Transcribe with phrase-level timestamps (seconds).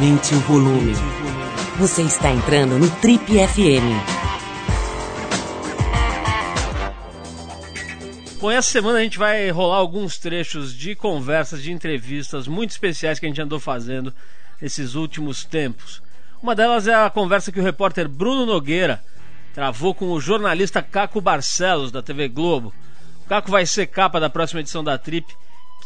[0.00, 0.94] Aumente o volume.
[1.78, 3.84] Você está entrando no Trip FM.
[8.40, 13.18] Bom, essa semana a gente vai rolar alguns trechos de conversas, de entrevistas muito especiais
[13.18, 14.10] que a gente andou fazendo
[14.58, 16.02] nesses últimos tempos.
[16.42, 19.04] Uma delas é a conversa que o repórter Bruno Nogueira
[19.52, 22.72] travou com o jornalista Caco Barcelos, da TV Globo.
[23.26, 25.30] O Caco vai ser capa da próxima edição da Trip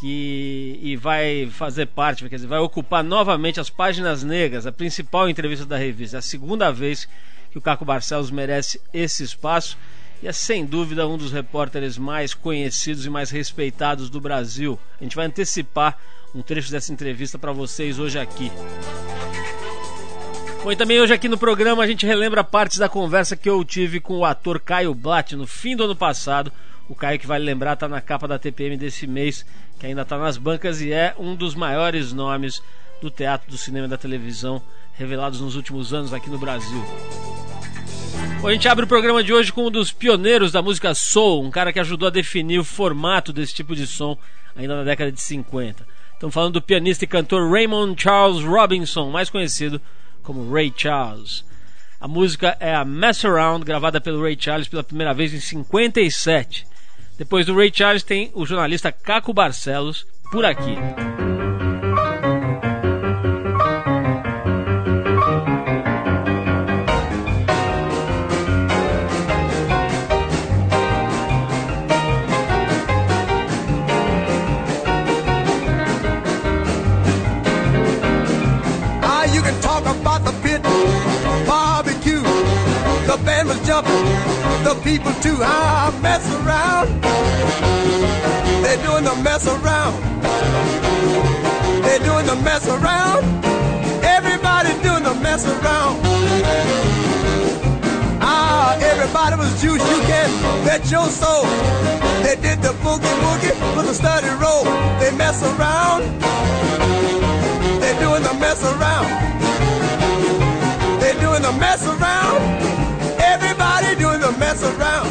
[0.01, 5.29] que e vai fazer parte, quer dizer, vai ocupar novamente as páginas negras, a principal
[5.29, 6.17] entrevista da revista.
[6.17, 7.09] É a segunda vez
[7.51, 9.79] que o Caco Barcelos merece esse espaço
[10.23, 14.79] e é sem dúvida um dos repórteres mais conhecidos e mais respeitados do Brasil.
[15.01, 15.99] A gente vai antecipar
[16.35, 18.51] um trecho dessa entrevista para vocês hoje aqui.
[20.65, 23.63] Bom, e também hoje aqui no programa a gente relembra partes da conversa que eu
[23.63, 26.51] tive com o ator Caio Blatt no fim do ano passado.
[26.89, 29.45] O Caio, que vale lembrar, está na capa da TPM desse mês
[29.79, 32.63] que ainda está nas bancas e é um dos maiores nomes
[33.01, 34.63] do teatro, do cinema e da televisão
[34.95, 36.85] revelados nos últimos anos aqui no Brasil.
[38.41, 41.43] Bom, a gente abre o programa de hoje com um dos pioneiros da música soul,
[41.43, 44.17] um cara que ajudou a definir o formato desse tipo de som
[44.55, 45.87] ainda na década de 50.
[46.13, 49.81] Estamos falando do pianista e cantor Raymond Charles Robinson, mais conhecido
[50.23, 51.45] como Ray Charles.
[52.01, 56.67] A música é a Mess Around, gravada pelo Ray Charles pela primeira vez em 57.
[57.17, 60.77] Depois do Ray Charles tem o jornalista Caco Barcelos por aqui.
[79.03, 79.27] Ah,
[84.65, 85.39] the people too.
[85.43, 85.93] Ah,
[89.35, 90.23] mess around.
[91.83, 93.25] They're doing the mess around.
[94.05, 95.99] Everybody doing the mess around.
[98.23, 99.83] Ah, everybody was juice.
[99.91, 100.31] You can
[100.65, 101.47] bet your soul.
[102.23, 104.63] They did the boogie woogie with a study roll.
[105.01, 106.03] They mess around.
[107.81, 109.09] They're doing the mess around.
[111.01, 112.39] They're doing the mess around.
[113.19, 115.11] Everybody doing the mess around.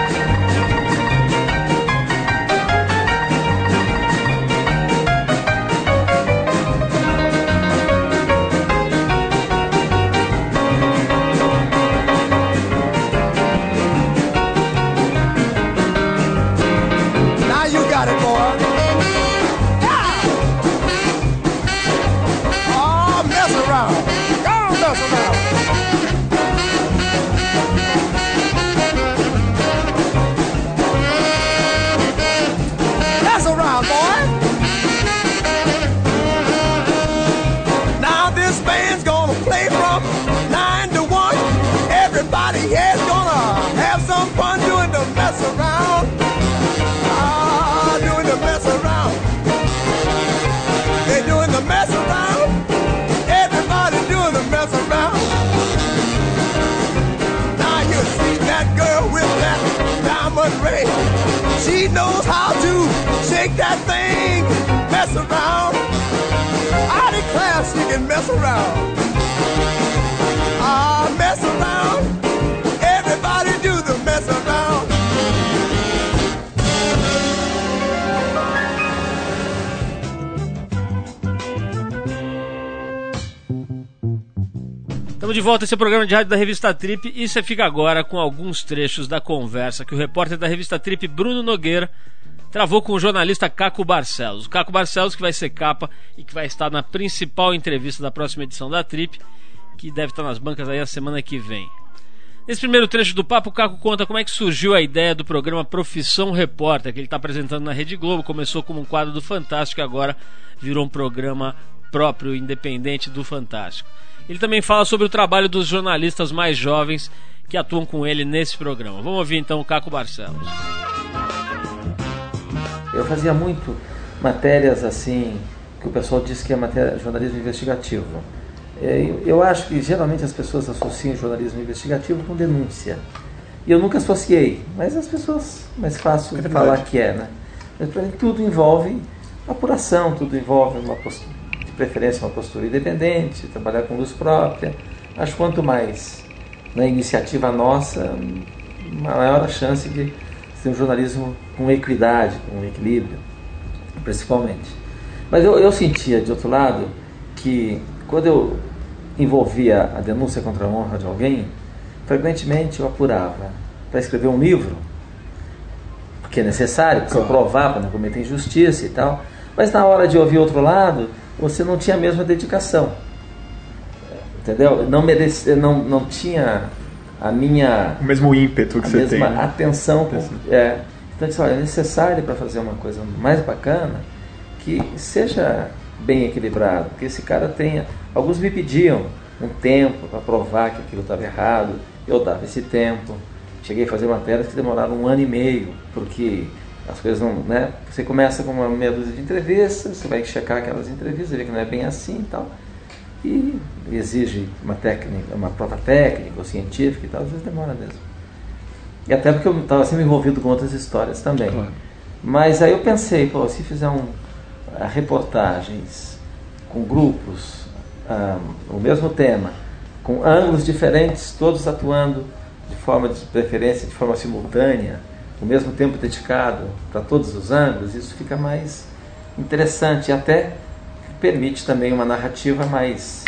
[67.81, 68.95] She can mess around.
[70.61, 72.03] Ah, mess around.
[72.97, 74.91] Everybody do the mess around.
[85.13, 87.63] Estamos de volta, esse é o programa de rádio da revista Trip e você fica
[87.63, 91.89] agora com alguns trechos da conversa que o repórter da revista Trip, Bruno Nogueira,
[92.51, 94.45] travou com o jornalista Caco Barcelos.
[94.45, 98.11] O Caco Barcelos que vai ser capa e que vai estar na principal entrevista da
[98.11, 99.19] próxima edição da Trip,
[99.77, 101.67] que deve estar nas bancas aí a semana que vem.
[102.47, 105.23] Nesse primeiro trecho do papo, o Caco conta como é que surgiu a ideia do
[105.23, 108.23] programa Profissão Repórter, que ele está apresentando na Rede Globo.
[108.23, 110.17] Começou como um quadro do Fantástico agora
[110.59, 111.55] virou um programa
[111.91, 113.89] próprio, independente do Fantástico.
[114.29, 117.11] Ele também fala sobre o trabalho dos jornalistas mais jovens
[117.49, 119.01] que atuam com ele nesse programa.
[119.01, 120.47] Vamos ouvir então o Caco Barcelos.
[122.93, 123.75] Eu fazia muito
[124.21, 125.39] matérias assim,
[125.79, 128.05] que o pessoal diz que é matéria, jornalismo investigativo.
[128.81, 132.97] É, Eu, eu acho que geralmente as pessoas associam jornalismo investigativo com denúncia.
[133.65, 137.27] E eu nunca associei, mas as pessoas mais fácil É falar que é, né?
[137.79, 139.01] Mas para mim tudo envolve
[139.47, 141.31] apuração, tudo envolve uma postura,
[141.65, 144.75] de preferência uma postura independente, trabalhar com luz própria.
[145.15, 146.25] Acho que quanto mais
[146.73, 148.15] na iniciativa nossa,
[148.81, 150.11] maior a chance de
[150.61, 153.17] ser um jornalismo com equidade, com equilíbrio,
[154.03, 154.69] principalmente.
[155.29, 156.87] Mas eu, eu sentia, de outro lado,
[157.35, 158.57] que quando eu
[159.17, 161.47] envolvia a denúncia contra a honra de alguém,
[162.05, 163.49] frequentemente eu apurava
[163.89, 164.75] para escrever um livro,
[166.21, 167.27] porque é necessário, para Claro.
[167.27, 169.23] provar, para não cometer injustiça e tal.
[169.55, 172.93] Mas na hora de ouvir outro lado, você não tinha a mesma dedicação.
[174.41, 174.87] Entendeu?
[174.89, 176.63] Não, merece, não, não tinha
[177.21, 179.35] a minha O mesmo ímpeto que a você mesma tem.
[179.37, 179.43] né?
[179.43, 180.05] atenção.
[180.05, 180.37] com- Atenção.
[180.49, 180.79] é.
[181.15, 184.01] Então, disse, olha, é necessário para fazer uma coisa mais bacana
[184.59, 185.69] que seja
[185.99, 187.85] bem equilibrado, que esse cara tenha.
[188.15, 189.05] Alguns me pediam
[189.39, 191.73] um tempo para provar que aquilo estava errado,
[192.07, 193.15] eu dava esse tempo.
[193.63, 196.45] Cheguei a fazer matérias que demoraram um ano e meio, porque
[196.89, 197.33] as coisas não.
[197.43, 197.69] Né?
[197.91, 201.51] Você começa com uma meia dúzia de entrevistas, você vai checar aquelas entrevistas, vê que
[201.51, 202.49] não é bem assim e tal
[203.23, 203.59] e
[203.91, 207.99] exige uma técnica, uma prova técnica ou científica e tal, às vezes demora mesmo.
[209.07, 211.49] E até porque eu estava sempre envolvido com outras histórias também.
[211.49, 211.71] Claro.
[212.23, 214.05] Mas aí eu pensei, pô, se fizer um,
[214.79, 216.17] ah, reportagens
[216.69, 217.65] com grupos,
[218.09, 218.37] ah,
[218.69, 219.51] o mesmo tema,
[220.03, 222.25] com ângulos diferentes, todos atuando
[222.69, 224.99] de forma de preferência, de forma simultânea,
[225.41, 228.85] o mesmo tempo dedicado para todos os ângulos, isso fica mais
[229.37, 230.53] interessante e até
[231.21, 233.23] permite também uma narrativa mais,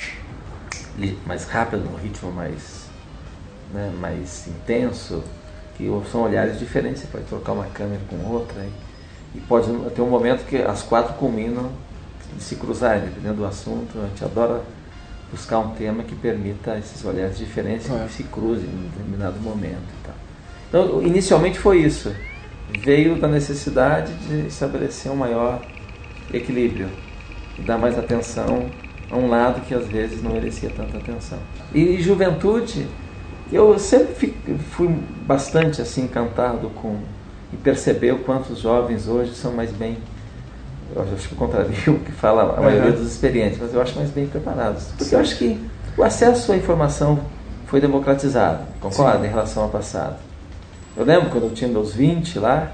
[1.25, 2.87] mais rápida, um ritmo mais,
[3.71, 5.23] né, mais intenso,
[5.77, 10.01] que são olhares diferentes, você pode trocar uma câmera com outra e, e pode ter
[10.01, 11.71] um momento que as quatro culminam
[12.35, 14.61] de se cruzarem, dependendo do assunto, a gente adora
[15.31, 18.07] buscar um tema que permita esses olhares diferentes Claro.
[18.07, 20.15] que se cruzem em determinado momento tal.
[20.69, 22.11] Então, inicialmente foi isso.
[22.83, 25.61] Veio da necessidade de estabelecer um maior
[26.31, 26.89] equilíbrio
[27.59, 28.65] dar mais atenção
[29.09, 31.37] a um lado que às vezes não merecia tanta atenção.
[31.73, 32.87] E juventude,
[33.51, 34.33] eu sempre
[34.71, 34.87] fui
[35.27, 36.97] bastante assim encantado com
[37.51, 39.97] e perceber o quanto os jovens hoje são mais bem
[40.95, 42.97] eu acho que contrario o que fala a maioria Uhum.
[42.97, 44.85] dos experientes, mas eu acho mais bem preparados.
[44.97, 45.59] Porque eu acho que
[45.97, 47.19] o acesso à informação
[47.65, 50.15] foi democratizado, concorda, em relação ao passado.
[50.95, 52.71] Eu lembro quando eu tinha meus 20 lá,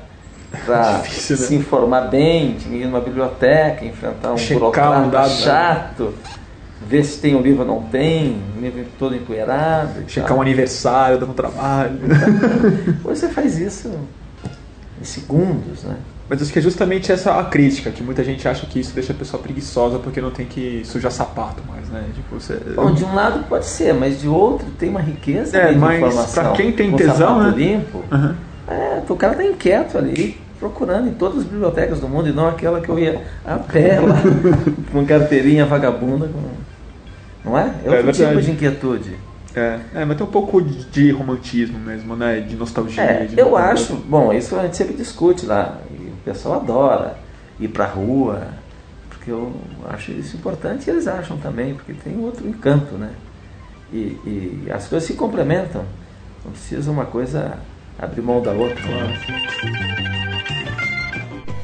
[0.66, 1.04] para né?
[1.04, 5.36] se informar bem, tinha que ir numa biblioteca, enfrentar um Checar um dado, né?
[5.36, 6.14] chato,
[6.88, 10.04] ver se tem o livro ou não tem, o livro todo empoeirado.
[10.08, 12.00] Checar um aniversário, dar um trabalho.
[13.04, 13.92] Hoje você faz isso
[15.00, 15.96] em segundos, né?
[16.30, 19.14] Mas acho que é justamente essa a crítica, que muita gente acha que isso deixa
[19.14, 22.04] a pessoa preguiçosa porque não tem que sujar sapato mais, né?
[22.14, 22.54] Tipo, você...
[22.76, 25.98] Bom, de um lado pode ser, mas de outro tem uma riqueza É, de mas
[25.98, 26.44] informação.
[26.44, 27.50] pra quem tem tesão, né?
[27.56, 28.36] limpo, Aham.
[28.70, 32.48] É, o cara tá inquieto ali, procurando em todas as bibliotecas do mundo, e não
[32.48, 34.22] aquela que eu ia a pé lá,
[34.92, 36.28] com carteirinha vagabunda.
[36.28, 36.42] Com...
[37.50, 37.74] Não é?
[37.84, 38.46] É outro tipo verdade.
[38.46, 39.16] de inquietude.
[39.56, 42.40] É, é, mas tem um pouco de, romantismo mesmo, né?
[42.42, 43.02] De nostalgia.
[43.02, 46.18] É, de eu uma coisa- acho, bom, isso a gente sempre discute lá, e o
[46.24, 47.18] pessoal adora
[47.60, 48.48] ir pra rua,
[49.10, 49.52] porque eu
[49.90, 53.10] acho isso importante e eles acham também, porque tem outro encanto, né?
[53.92, 53.98] E,
[54.68, 55.84] e as coisas se complementam,
[56.46, 57.58] não precisa uma coisa
[58.00, 58.82] abrir mão da outra.
[58.84, 59.20] né?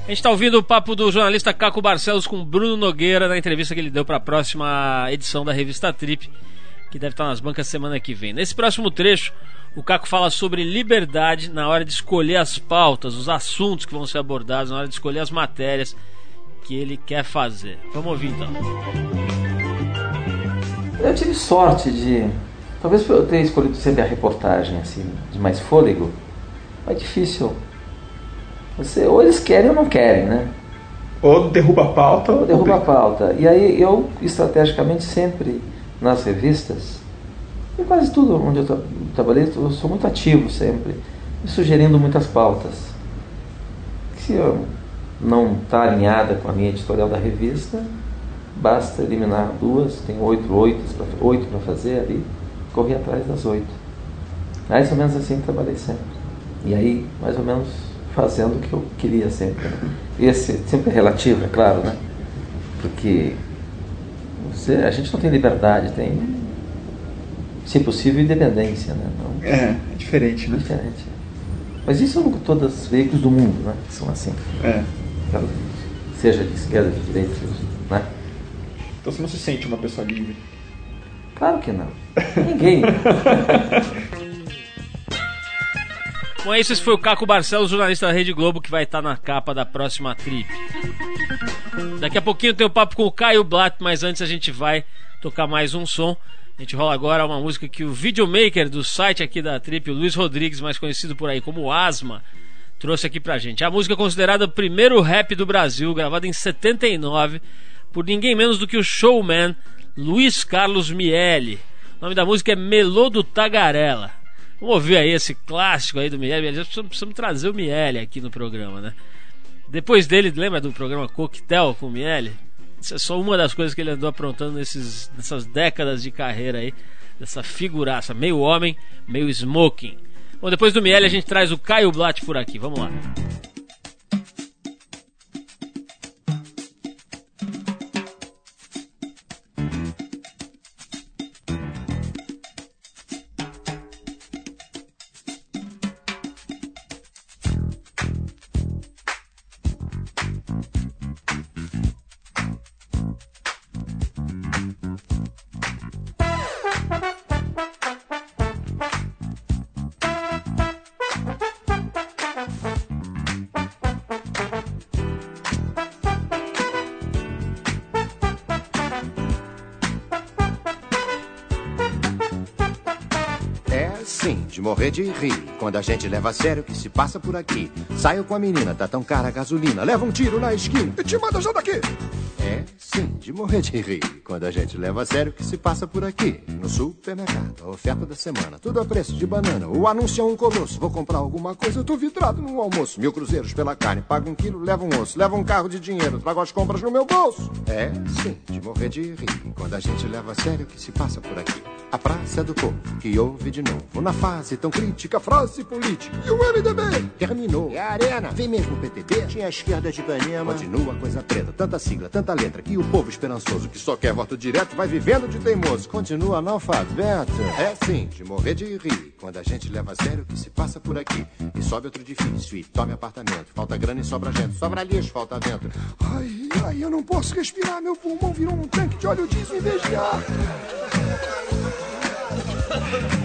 [0.06, 3.74] A gente está ouvindo o papo do jornalista Caco Barcelos com Bruno Nogueira na entrevista
[3.74, 6.30] que ele deu para a próxima edição da revista Trip,
[6.92, 8.32] que deve estar nas bancas semana que vem.
[8.32, 9.34] Nesse próximo trecho,
[9.76, 14.06] o Caco fala sobre liberdade na hora de escolher as pautas, os assuntos que vão
[14.06, 15.96] ser abordados, na hora de escolher as matérias
[16.66, 17.80] que ele quer fazer.
[17.92, 18.48] Vamos ouvir então.
[21.00, 22.30] Eu tive sorte de,
[22.80, 26.14] talvez eu ter escolhido sempre a reportagem assim, de mais fôlego,
[26.88, 27.54] é difícil.
[28.78, 30.48] Você, ou eles querem ou não querem, né?
[31.22, 33.00] Ou derruba a pauta ou derruba a publica.
[33.00, 33.36] pauta.
[33.40, 35.62] E aí eu, estrategicamente, sempre
[36.02, 37.00] nas revistas,
[37.80, 38.78] e quase tudo onde eu tra
[39.16, 40.96] trabalhei, eu sou muito ativo sempre,
[41.44, 42.74] e sugerindo muitas pautas.
[44.18, 44.66] Se eu
[45.22, 47.82] não está alinhada com a minha editorial da revista,
[48.58, 50.80] basta eliminar duas, tem oito, oito,
[51.22, 52.24] oito para fazer ali,
[52.74, 53.68] correr atrás das oito.
[54.70, 56.15] Mais ou menos assim trabalhei sempre.
[56.66, 57.68] E aí, mais ou menos
[58.16, 59.68] fazendo o que eu queria sempre.
[59.68, 59.90] né?
[60.20, 61.96] Esse sempre é relativo, é claro, né?
[62.82, 63.34] Porque
[64.52, 66.18] você, a gente não tem liberdade, tem,
[67.66, 69.06] se possível, independência, né?
[69.20, 70.58] Não, É, é diferente, é né?
[70.58, 71.06] diferente.
[71.86, 73.74] Mas isso são todos os veículos do mundo, né?
[73.88, 74.34] Que são assim.
[74.64, 74.84] É.
[75.32, 75.48] Claro,
[76.20, 77.36] Seja de esquerda, de direita,
[77.92, 78.02] né?
[79.02, 80.36] Então você não se sente uma pessoa livre.
[81.36, 81.88] Claro que não.
[82.44, 82.82] Ninguém.
[86.46, 86.54] Bom.
[86.54, 89.66] Esse foi o Caco Barcelos, jornalista da Rede Globo, que vai estar na capa da
[89.66, 90.48] próxima trip.
[92.00, 94.86] Daqui a pouquinho tem o papo com o Caio Blatt, mas antes a gente vai
[95.24, 96.16] tocar mais um som.
[96.56, 99.94] A gente rola agora uma música que o videomaker do site aqui da Trip, o
[99.96, 102.24] Luiz Rodrigues, mais conhecido por aí como Asma,
[102.78, 103.64] trouxe aqui pra gente.
[103.64, 107.42] A música é considerada o primeiro rap do Brasil, gravada em 79,
[107.92, 109.56] por ninguém menos do que o showman
[109.98, 111.60] Luiz Carlos Miele.
[112.00, 114.25] O nome da música é Melô do Tagarela.
[114.60, 116.48] Vamos ouvir aí esse clássico aí do Miele.
[116.48, 118.94] Precisamos, precisamos trazer o Miele aqui no programa, né?
[119.68, 122.34] Depois dele, lembra do programa Coquetel com o Miele?
[122.80, 126.60] Isso é só uma das coisas que ele andou aprontando nesses, nessas décadas de carreira
[126.60, 126.74] aí.
[127.20, 129.98] Dessa figuraça, meio homem, meio smoking.
[130.42, 132.60] Bom, depois do Miele a gente traz o Caio Blatt por aqui.
[132.60, 132.92] Vamos lá.
[174.86, 177.72] Morrer de rir quando a gente leva a sério o que se passa por aqui.
[177.98, 181.04] Saio com a menina, tá tão cara a gasolina, leva um tiro na esquina e
[181.04, 181.82] te manda já daqui.
[182.40, 185.58] É, sim, de morrer de rir quando a gente leva a sério o que se
[185.58, 186.44] passa por aqui.
[186.48, 189.68] No supermercado, a oferta da semana, tudo a preço de banana.
[189.68, 193.00] O anúncio é um colosso, vou comprar alguma coisa, eu tô vidrado no almoço.
[193.00, 196.20] Mil cruzeiros pela carne, pago um quilo, levo um osso, levo um carro de dinheiro,
[196.20, 197.52] trago as compras no meu bolso.
[197.68, 200.92] É, sim, de morrer de rir quando a gente leva a sério o que se
[200.92, 201.75] passa por aqui.
[201.92, 206.16] A praça do povo que ouve de novo na fase tão crítica, frase política.
[206.26, 207.72] E o MDB terminou.
[207.72, 208.30] É a arena.
[208.32, 209.28] Vem mesmo o PTB.
[209.28, 210.54] Tinha a esquerda de Ipanema.
[210.54, 211.54] Continua a coisa preta.
[211.54, 212.62] Tanta sigla, tanta letra.
[212.62, 215.88] Que o povo esperançoso que só quer voto direto vai vivendo de teimoso.
[215.90, 217.32] Continua analfabeto.
[217.58, 219.16] É sim, de morrer de rir.
[219.20, 221.26] Quando a gente leva a sério o que se passa por aqui.
[221.58, 223.48] E sobe outro edifício e tome apartamento.
[223.56, 224.56] Falta grana e sobra gente.
[224.58, 225.72] Sobra lixo, falta vento.
[226.04, 227.82] Ai, ai, eu não posso respirar.
[227.82, 230.24] Meu pulmão virou um tanque de óleo diesel em vez de ar.
[232.76, 233.25] Ha ha ha!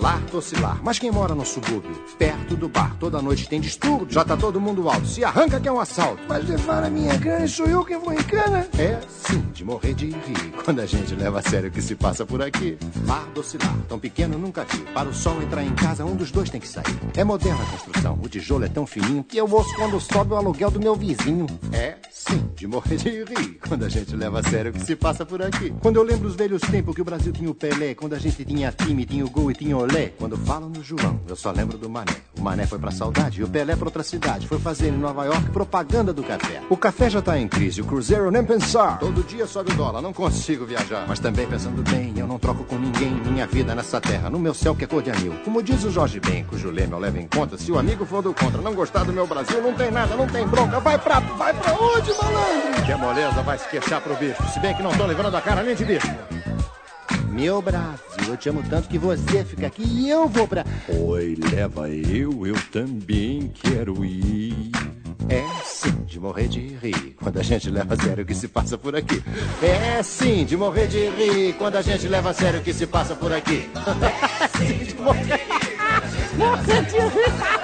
[0.00, 4.24] Lar tocilar, mas quem mora no subúrbio, perto do bar, toda noite tem distúrbio, já
[4.24, 6.22] tá todo mundo alto, se arranca que é um assalto.
[6.26, 8.66] Mas levar a minha grana, sou eu quem vou em cana?
[8.78, 11.94] É, sim, de morrer de rir, quando a gente leva a sério o que se
[11.94, 12.78] passa por aqui.
[13.06, 16.48] Lar docilar, tão pequeno nunca vi, para o sol entrar em casa, um dos dois
[16.48, 16.98] tem que sair.
[17.14, 20.36] É moderna a construção, o tijolo é tão fininho, que eu ouço quando sobe o
[20.36, 21.46] aluguel do meu vizinho.
[21.74, 24.96] É, sim, de morrer de rir, quando a gente leva a sério o que se
[24.96, 25.74] passa por aqui.
[25.82, 28.46] Quando eu lembro os velhos tempos que o Brasil tinha o Pelé, quando a gente
[28.46, 31.76] tinha time, tinha o gol e tinha o Quando falam no João, eu só lembro
[31.76, 32.14] do Mané.
[32.38, 34.46] O Mané foi pra saudade e o Pelé pra outra cidade.
[34.46, 36.62] Foi fazer em Nova York propaganda do café.
[36.70, 38.98] O café já tá em crise, o Cruzeiro nem pensar.
[38.98, 41.06] Todo dia sobe o dólar, não consigo viajar.
[41.08, 44.30] Mas também pensando bem, eu não troco com ninguém minha vida nessa terra.
[44.30, 45.34] No meu céu que é cor de anil.
[45.44, 47.58] Como diz o Jorge Ben, cujo lema eu levo em conta.
[47.58, 50.26] Se o amigo for do contra, não gostar do meu Brasil, não tem nada, não
[50.28, 50.78] tem bronca.
[50.78, 52.82] Vai pra, vai pra onde, malandro?
[52.86, 54.42] Que moleza, vai se queixar pro bicho.
[54.52, 56.39] Se bem que não tô levando a cara nem de bicho.
[57.30, 57.96] Meu Brasil,
[58.28, 60.64] eu te amo tanto que você fica aqui e eu vou pra.
[60.88, 64.70] Oi, leva eu, eu também quero ir.
[65.28, 68.48] É sim, de morrer de rir quando a gente leva a sério o que se
[68.48, 69.22] passa por aqui.
[69.62, 72.86] É sim, de morrer de rir quando a gente leva a sério o que se
[72.86, 73.70] passa por aqui.
[74.42, 75.46] É sim, de morrer,
[76.36, 77.59] morrer de rir.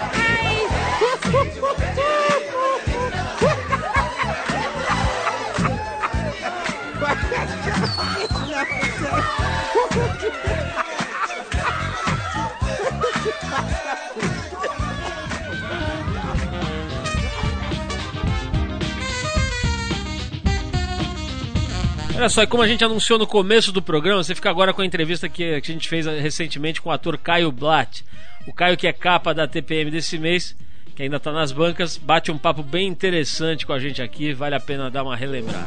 [22.17, 24.81] Olha só, e como a gente anunciou no começo do programa, você fica agora com
[24.81, 28.03] a entrevista que a gente fez recentemente com o ator Caio Blatt.
[28.47, 30.57] O Caio, que é capa da TPM desse mês,
[30.95, 34.55] que ainda está nas bancas, bate um papo bem interessante com a gente aqui, vale
[34.55, 35.67] a pena dar uma relembrada.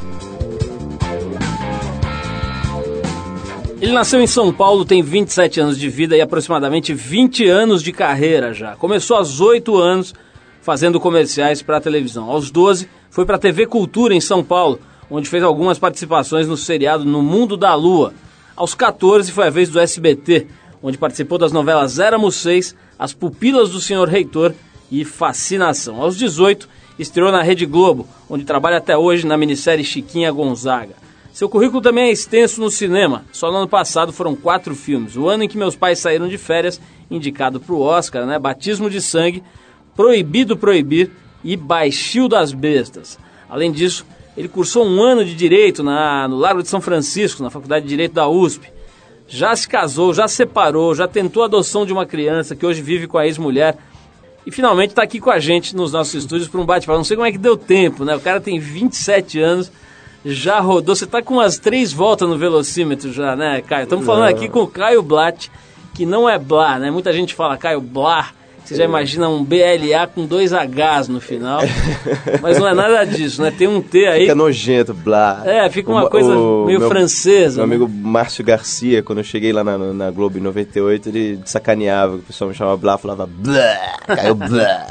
[3.80, 7.94] Ele nasceu em São Paulo, tem 27 anos de vida e aproximadamente 20 anos de
[7.94, 8.76] carreira já.
[8.76, 10.16] Começou aos 8 anos
[10.62, 12.28] fazendo comerciais para a televisão.
[12.30, 14.80] Aos 12 foi para a TV Cultura em São Paulo,
[15.10, 18.14] onde fez algumas participações no seriado No Mundo da Lua.
[18.56, 20.48] Aos 14 foi a vez do SBT,
[20.84, 24.54] onde participou das novelas Éramos Seis, As Pupilas do Senhor Reitor
[24.92, 26.02] e Fascinação.
[26.02, 30.96] Aos 18, estreou na Rede Globo, onde trabalha até hoje na minissérie Chiquinha Gonzaga.
[31.32, 33.24] Seu currículo também é extenso no cinema.
[33.32, 35.16] Só no ano passado foram quatro filmes.
[35.16, 38.38] O ano em que meus pais saíram de férias, indicado para o Oscar, né?
[38.38, 39.44] Batismo de Sangue,
[39.96, 41.12] Proibido Proibir
[41.44, 43.18] e Baixio das Bestas.
[43.50, 44.06] Além disso,
[44.40, 47.90] ele cursou um ano de Direito na, no Largo de São Francisco, na Faculdade de
[47.90, 48.72] Direito da USP.
[49.28, 53.06] Já se casou, já separou, já tentou a adoção de uma criança que hoje vive
[53.06, 53.78] com a ex-mulher.
[54.46, 56.98] E finalmente está aqui com a gente nos nossos estúdios para um bate-papo.
[56.98, 58.16] Não sei como é que deu tempo, né?
[58.16, 59.70] O cara tem 27 anos,
[60.24, 60.96] já rodou.
[60.96, 63.84] Você está com umas três voltas no velocímetro já, né, Caio?
[63.84, 65.52] Estamos falando aqui com o Caio Blatt,
[65.94, 66.90] que não é Blá, né?
[66.90, 68.30] Muita gente fala Caio Blá.
[68.70, 71.62] Você já imagina um BLA com dois Hs no final.
[72.40, 73.50] Mas não é nada disso, né?
[73.52, 74.22] Tem um T aí.
[74.22, 75.42] Fica nojento, blá.
[75.44, 77.58] É, fica uma O- coisa o meio meu- francesa.
[77.58, 77.76] Meu né?
[77.76, 82.20] amigo Márcio Garcia, quando eu cheguei lá na, na Globo em 98, ele sacaneava, o
[82.20, 84.88] pessoal me chamava Blá, falava Blá, caiu Blá.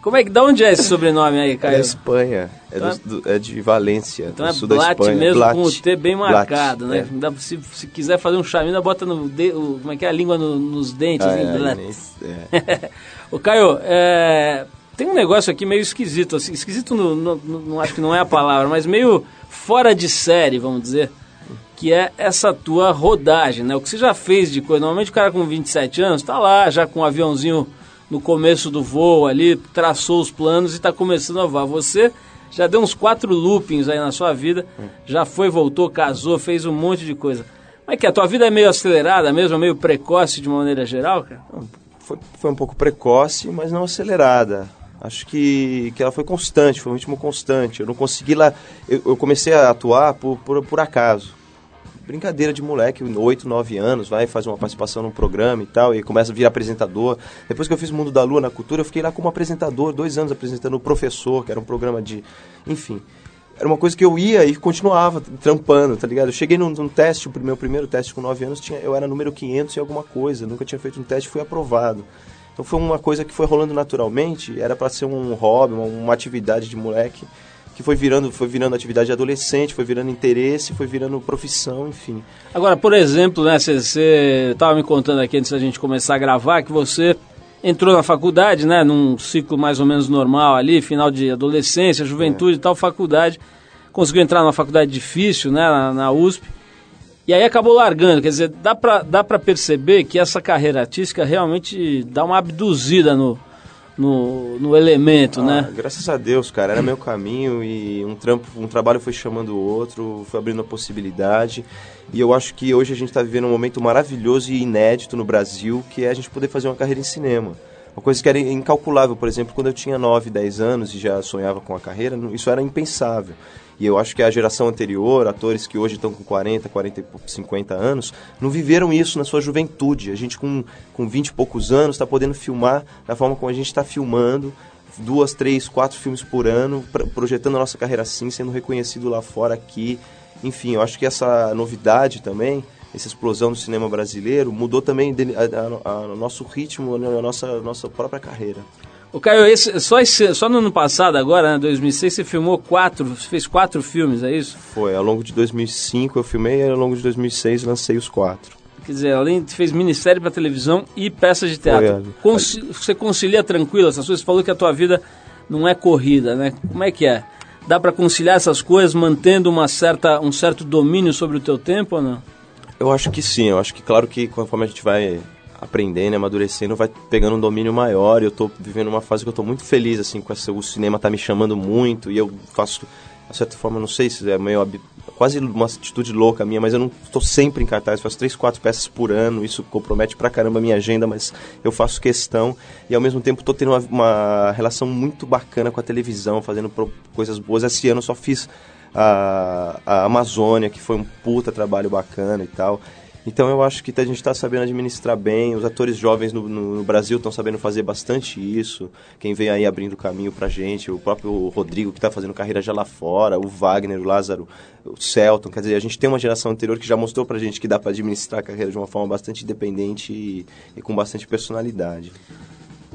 [0.00, 1.80] Como é que, da onde é esse sobrenome aí, É da Caio?
[1.80, 5.16] Espanha, é, Então do- do- é de Valência, Então é sul da Blatt Espanha.
[5.16, 6.98] mesmo, com o T bem marcado, né?
[7.22, 7.30] é.
[7.38, 10.12] Se, se quiser fazer um chaminho, bota no de, o- como é que é a
[10.12, 12.90] língua no- nos dentes, Ah, é, é.
[13.30, 17.80] Ô Caio, é, tem um negócio aqui meio esquisito, assim, esquisito no, no- no- não
[17.80, 21.10] acho que não é a palavra, mas meio fora de série, vamos dizer,
[21.76, 23.76] que é essa tua rodagem, né?
[23.76, 26.70] O que você já fez de coisa, normalmente o cara com 27 anos tá lá,
[26.70, 27.66] já com um aviãozinho
[28.10, 31.66] no começo do voo ali, traçou os planos e tá começando a voar.
[31.66, 32.10] Você
[32.56, 34.64] já deu uns quatro loopings aí na sua vida,
[35.04, 37.44] já foi, voltou, casou, fez um monte de coisa.
[37.84, 38.06] Como é que?
[38.06, 41.42] A tua vida é meio acelerada mesmo, meio precoce de uma maneira geral, cara?
[41.98, 44.66] Foi, foi um pouco precoce, mas não acelerada.
[44.98, 47.80] Acho que, que ela foi constante, foi um ritmo constante.
[47.80, 48.54] Eu não consegui lá.
[48.88, 51.34] Eu, eu comecei a atuar por, por, por acaso.
[52.06, 56.02] Brincadeira de moleque, 8, 9 anos, vai fazer uma participação num programa e tal, e
[56.02, 57.18] começa a vir apresentador.
[57.48, 60.16] Depois que eu fiz Mundo da Lua na Cultura, eu fiquei lá como apresentador, dois
[60.16, 62.22] anos apresentando o Professor, que era um programa de.
[62.66, 63.02] Enfim.
[63.58, 66.28] Era uma coisa que eu ia e continuava trampando, tá ligado?
[66.28, 69.08] Eu cheguei num, num teste, o meu primeiro teste com 9 anos, tinha, eu era
[69.08, 72.04] número 500 e alguma coisa, nunca tinha feito um teste fui aprovado.
[72.52, 76.12] Então foi uma coisa que foi rolando naturalmente, era para ser um hobby, uma, uma
[76.12, 77.26] atividade de moleque,
[77.76, 82.24] que foi virando, foi virando atividade de adolescente, foi virando interesse, foi virando profissão, enfim.
[82.54, 86.62] Agora, por exemplo, né, você estava me contando aqui antes da gente começar a gravar
[86.62, 87.14] que você
[87.62, 92.56] entrou na faculdade, né, num ciclo mais ou menos normal ali, final de adolescência, juventude
[92.56, 93.38] e tal, faculdade,
[93.92, 96.48] conseguiu entrar numa faculdade difícil, né, na, na USP,
[97.28, 102.04] e aí acabou largando, quer dizer, dá pra, dá perceber que essa carreira artística realmente
[102.04, 103.38] dá uma abduzida no,
[103.96, 105.72] no, no elemento, Ah, né?
[105.74, 109.58] Graças a Deus, cara, era meu caminho e um trampo, um trabalho foi chamando o
[109.58, 111.64] outro, foi abrindo a possibilidade.
[112.12, 115.24] E eu acho que hoje a gente está vivendo um momento maravilhoso e inédito no
[115.24, 117.52] Brasil, que é a gente poder fazer uma carreira em cinema.
[117.96, 121.22] Uma coisa que era incalculável, por exemplo, quando eu tinha 9, 10 anos e já
[121.22, 123.34] sonhava com a carreira, isso era impensável.
[123.78, 127.02] E eu acho que a geração anterior, atores que hoje estão com 40, 40 e
[127.02, 130.10] pou- 50 anos, não viveram isso na sua juventude.
[130.10, 133.52] A gente com, com 20 e poucos anos está podendo filmar da forma como a
[133.52, 134.52] gente está filmando,
[134.98, 136.82] duas, três, quatro filmes por ano,
[137.14, 139.98] projetando a nossa carreira assim, sendo reconhecido lá fora, aqui.
[140.42, 146.16] Enfim, eu acho que essa novidade também, essa explosão do cinema brasileiro, mudou também o
[146.16, 148.60] nosso ritmo, a nossa, nossa própria carreira.
[149.16, 153.02] O Caio, esse, só, esse, só no ano passado, agora, né, 2006, você filmou quatro,
[153.02, 154.58] você fez quatro filmes, é isso?
[154.74, 158.54] Foi, ao longo de 2005 eu filmei e ao longo de 2006 lancei os quatro.
[158.84, 162.12] Quer dizer, além de fez minissérie para televisão e peças de teatro.
[162.22, 162.72] Foi, é.
[162.74, 164.20] Você concilia tranquilo essas coisas?
[164.20, 165.00] Você falou que a tua vida
[165.48, 166.52] não é corrida, né?
[166.68, 167.24] Como é que é?
[167.66, 171.96] Dá para conciliar essas coisas mantendo uma certa, um certo domínio sobre o teu tempo
[171.96, 172.22] ou não?
[172.78, 175.18] Eu acho que sim, eu acho que claro que conforme a gente vai
[175.66, 178.22] aprendendo, amadurecendo, vai pegando um domínio maior.
[178.22, 180.62] E eu tô vivendo uma fase que eu tô muito feliz, assim, com essa, o
[180.62, 182.86] cinema tá me chamando muito e eu faço,
[183.30, 184.60] de certa forma, não sei se é meio
[185.16, 188.60] quase uma atitude louca minha, mas eu não estou sempre em cartaz, faço três, quatro
[188.60, 191.32] peças por ano, isso compromete pra caramba a minha agenda, mas
[191.64, 192.56] eu faço questão
[192.88, 196.70] e ao mesmo tempo estou tendo uma, uma relação muito bacana com a televisão, fazendo
[197.14, 197.62] coisas boas.
[197.62, 198.48] Esse ano eu só fiz
[198.94, 202.80] a, a Amazônia, que foi um puta trabalho bacana e tal.
[203.26, 206.76] Então eu acho que a gente está sabendo administrar bem, os atores jovens no, no-
[206.76, 208.88] no Brasil estão sabendo fazer bastante isso.
[209.18, 212.72] Quem vem aí abrindo caminho pra gente, o próprio Rodrigo que está fazendo carreira já
[212.72, 214.46] lá fora, o Wagner, o Lázaro,
[214.84, 217.60] o Celton, quer dizer, a gente tem uma geração anterior que já mostrou pra gente
[217.60, 221.26] que dá para administrar a carreira de uma forma bastante independente e, e com bastante
[221.26, 222.12] personalidade.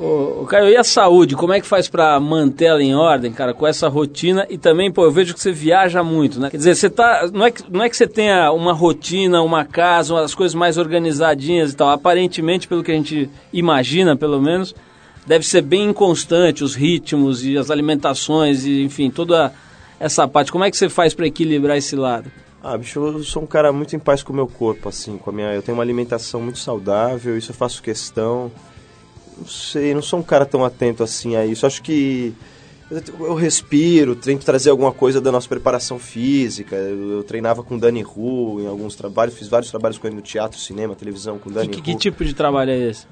[0.01, 1.35] Ô, Caio, e a saúde?
[1.35, 4.47] Como é que faz para manter ela em ordem, cara, com essa rotina?
[4.49, 6.49] E também, pô, eu vejo que você viaja muito, né?
[6.49, 7.29] Quer dizer, você tá.
[7.31, 10.79] Não é que, não é que você tenha uma rotina, uma casa, as coisas mais
[10.79, 11.89] organizadinhas e tal.
[11.89, 14.73] Aparentemente, pelo que a gente imagina, pelo menos,
[15.27, 19.53] deve ser bem inconstante os ritmos e as alimentações e, enfim, toda
[19.99, 20.51] essa parte?
[20.51, 22.31] Como é que você faz para equilibrar esse lado?
[22.63, 25.29] Ah, bicho, eu sou um cara muito em paz com o meu corpo, assim, com
[25.29, 25.53] a minha.
[25.53, 28.51] Eu tenho uma alimentação muito saudável, isso eu faço questão.
[29.41, 31.65] Não sei, não sou um cara tão atento assim a isso.
[31.65, 32.31] Acho que
[33.19, 36.75] eu respiro, tento trazer alguma coisa da nossa preparação física.
[36.75, 40.21] Eu, eu treinava com Dani Ru em alguns trabalhos, fiz vários trabalhos com ele no
[40.21, 41.83] teatro, cinema, televisão, com Dani Que, Hu.
[41.83, 43.07] que tipo de trabalho é esse?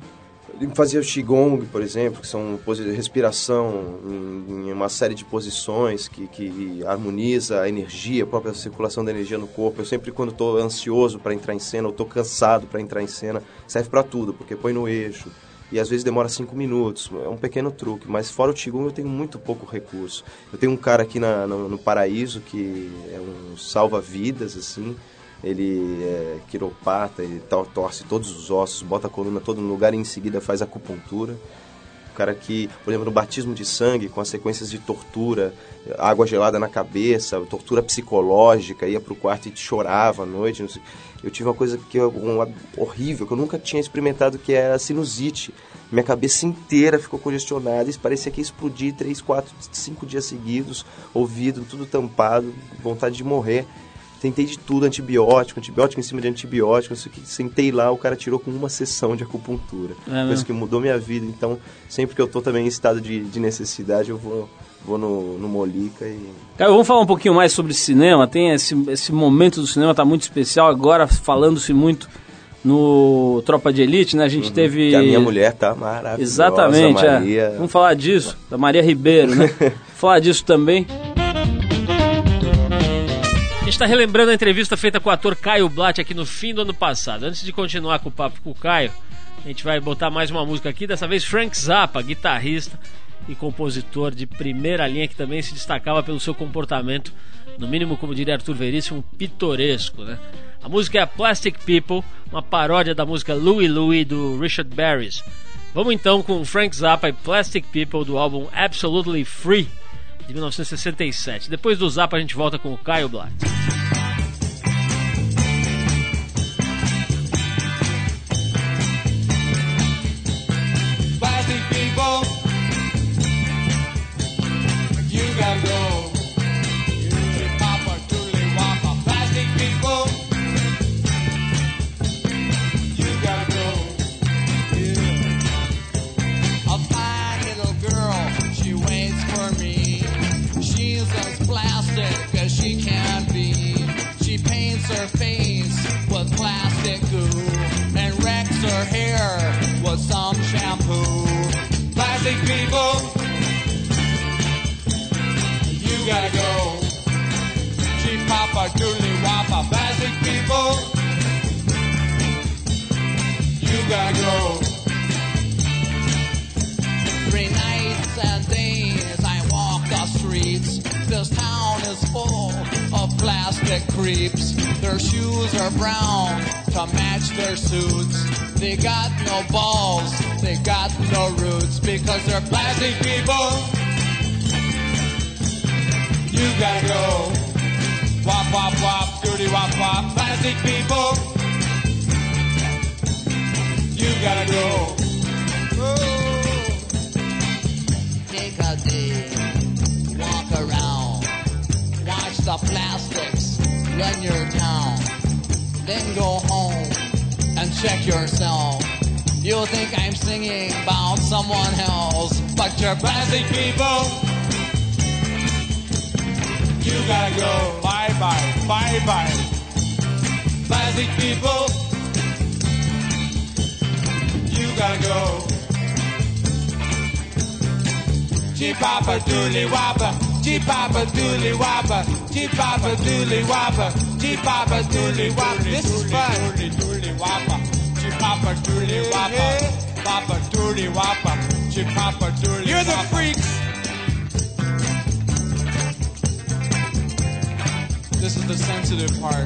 [0.76, 2.60] Fazia o Qigong, por exemplo, que são
[2.94, 9.06] respiração em, em uma série de posições que, que harmoniza a energia, a própria circulação
[9.06, 9.82] da energia no corpo.
[9.82, 13.08] Eu sempre, quando estou ansioso para entrar em cena, ou estou cansado para entrar em
[13.08, 15.30] cena, serve para tudo, porque põe no eixo.
[15.72, 18.10] E às vezes demora cinco minutos, é um pequeno truque.
[18.10, 20.24] Mas fora o Qigong eu tenho muito pouco recurso.
[20.52, 24.96] Eu tenho um cara aqui na- no, no Paraíso que é um salva-vidas, assim,
[25.44, 29.94] ele é quiropata, ele to- torce todos os ossos, bota a coluna todo no lugar
[29.94, 31.36] e em seguida faz acupuntura.
[32.20, 35.54] Cara que, por exemplo, no batismo de sangue, com as sequências de tortura,
[35.98, 40.68] água gelada na cabeça, tortura psicológica, ia pro quarto e chorava à noite.
[41.24, 45.54] Eu tive uma coisa que um, horrível, que eu nunca tinha experimentado, que era sinusite.
[45.90, 50.86] Minha cabeça inteira ficou congestionada e parecia que ia explodir três, quatro, cinco dias seguidos,
[51.14, 52.54] ouvido tudo tampado,
[52.84, 53.66] vontade de morrer.
[54.22, 57.22] Tentei de tudo, antibiótico, antibiótico em cima de antibiótico, não sei o que.
[57.28, 59.94] Sentei lá, o cara tirou com uma sessão de acupuntura.
[60.08, 61.26] É coisa que mudou minha vida.
[61.26, 64.50] Então, sempre que eu tô também em estado de, de necessidade, eu vou,
[64.86, 66.20] vou no, no Molica e...
[66.58, 68.28] Cara, vamos falar um pouquinho mais sobre cinema.
[68.28, 72.10] Tem esse, esse momento do cinema tá muito especial agora, falando-se muito
[72.64, 74.26] no Tropa de Elite, né?
[74.26, 74.90] A gente teve Uhum.
[74.90, 77.12] Que a minha mulher tá maravilhosa, Exatamente, é.
[77.12, 77.54] Maria.
[77.56, 79.50] Vamos falar disso, da Maria Ribeiro, né?
[79.96, 80.86] falar disso também.
[83.70, 86.64] Gente está relembrando a entrevista feita com o ator Caio Blatt aqui no fim do
[86.64, 87.26] ano passado.
[87.26, 88.92] Antes de continuar com o papo com o Caio,
[89.46, 92.80] a gente vai botar mais uma música aqui, dessa vez Frank Zappa, guitarrista
[93.28, 97.14] e compositor de primeira linha que também se destacava pelo seu comportamento,
[97.60, 100.18] no mínimo, como diria Arthur Veríssimo, pitoresco, né?
[100.64, 105.24] A música é Plastic People, uma paródia da música Louie Louie do Richard Barris.
[105.76, 109.68] Vamos então com Frank Zappa e Plastic People do álbum Absolutely Free
[110.30, 111.50] de 1967.
[111.50, 113.34] Depois do Zappa a gente volta com o Caio Black.
[202.70, 203.60] Plastics
[204.00, 204.98] run your town,
[205.86, 206.88] then go home
[207.58, 208.82] and check yourself.
[209.42, 214.00] You think I'm singing about someone else, but you're plastic people.
[216.86, 217.80] You gotta go.
[217.82, 219.34] Bye bye, bye bye.
[220.68, 221.62] Plastic people.
[224.56, 225.50] You gotta go.
[228.56, 230.12] Chipapa dooley wappa,
[230.50, 235.64] chipapa dooley wappa, chipapa dooley wappa, chipapa dooley wappa.
[235.64, 236.34] This is fun.
[236.80, 237.58] Dooley wappa,
[238.00, 241.34] chipapa dooley wappa, papa dooley wappa,
[241.72, 243.50] chipapa dooley You're the freaks.
[248.20, 249.46] This is the sensitive part.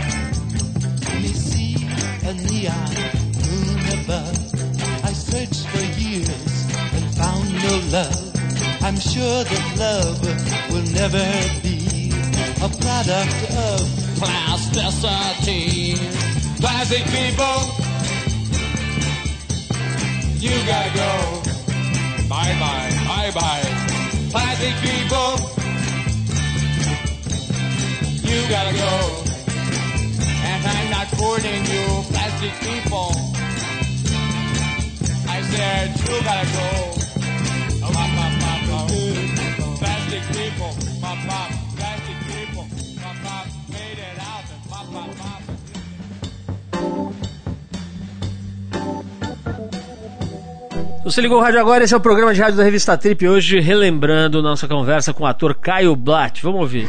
[1.21, 1.75] me see
[2.29, 2.95] a neon
[3.43, 4.39] moon above.
[5.03, 8.32] I searched for years and found no love.
[8.83, 10.19] I'm sure that love
[10.69, 11.23] will never
[11.63, 12.11] be
[12.59, 13.79] a product of
[14.19, 15.95] plasticity.
[16.59, 17.59] Plastic people,
[20.35, 21.41] you gotta go.
[22.27, 23.63] Bye bye, bye bye.
[24.31, 25.31] Plastic people,
[28.27, 29.23] you gotta go.
[30.43, 33.15] And I'm not fooling you, plastic people.
[35.29, 37.02] I said, you gotta go.
[51.03, 53.59] Você ligou o rádio agora, esse é o programa de rádio da revista Trip, hoje
[53.59, 56.41] relembrando nossa conversa com o ator Caio Blatt.
[56.41, 56.87] Vamos ouvir.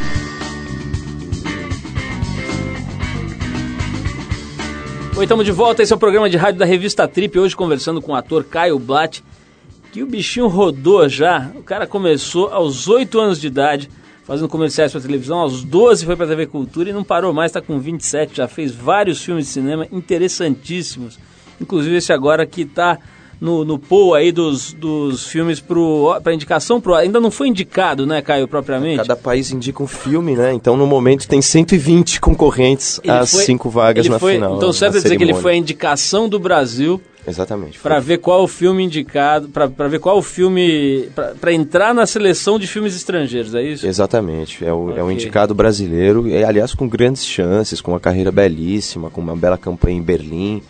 [5.16, 8.00] Oi, estamos de volta, esse é o programa de rádio da revista Trip, hoje conversando
[8.00, 9.22] com o ator Caio Blatt,
[9.94, 13.88] que o bichinho rodou já, o cara começou aos 8 anos de idade,
[14.24, 17.60] fazendo comerciais para televisão, aos 12 foi para TV Cultura e não parou mais, está
[17.60, 21.16] com 27, já fez vários filmes de cinema interessantíssimos,
[21.60, 22.98] inclusive esse agora que está
[23.40, 28.20] no, no pool aí dos, dos filmes para indicação pro ainda não foi indicado, né,
[28.20, 28.96] Caio, propriamente?
[28.96, 30.52] Cada país indica um filme, né?
[30.54, 34.56] Então no momento tem 120 concorrentes Ele às foi- cinco vagas na foi- final.
[34.56, 37.78] Então é dizer que ele foi a indicação do Brasil Exatamente.
[37.78, 41.08] para ver qual o filme indicado, para ver qual o filme
[41.40, 43.86] para entrar na seleção de filmes estrangeiros, é isso?
[43.86, 48.30] Exatamente, é o, é o indicado brasileiro, e aliás com grandes chances, com uma carreira
[48.30, 50.62] belíssima, com uma bela campanha em Berlim.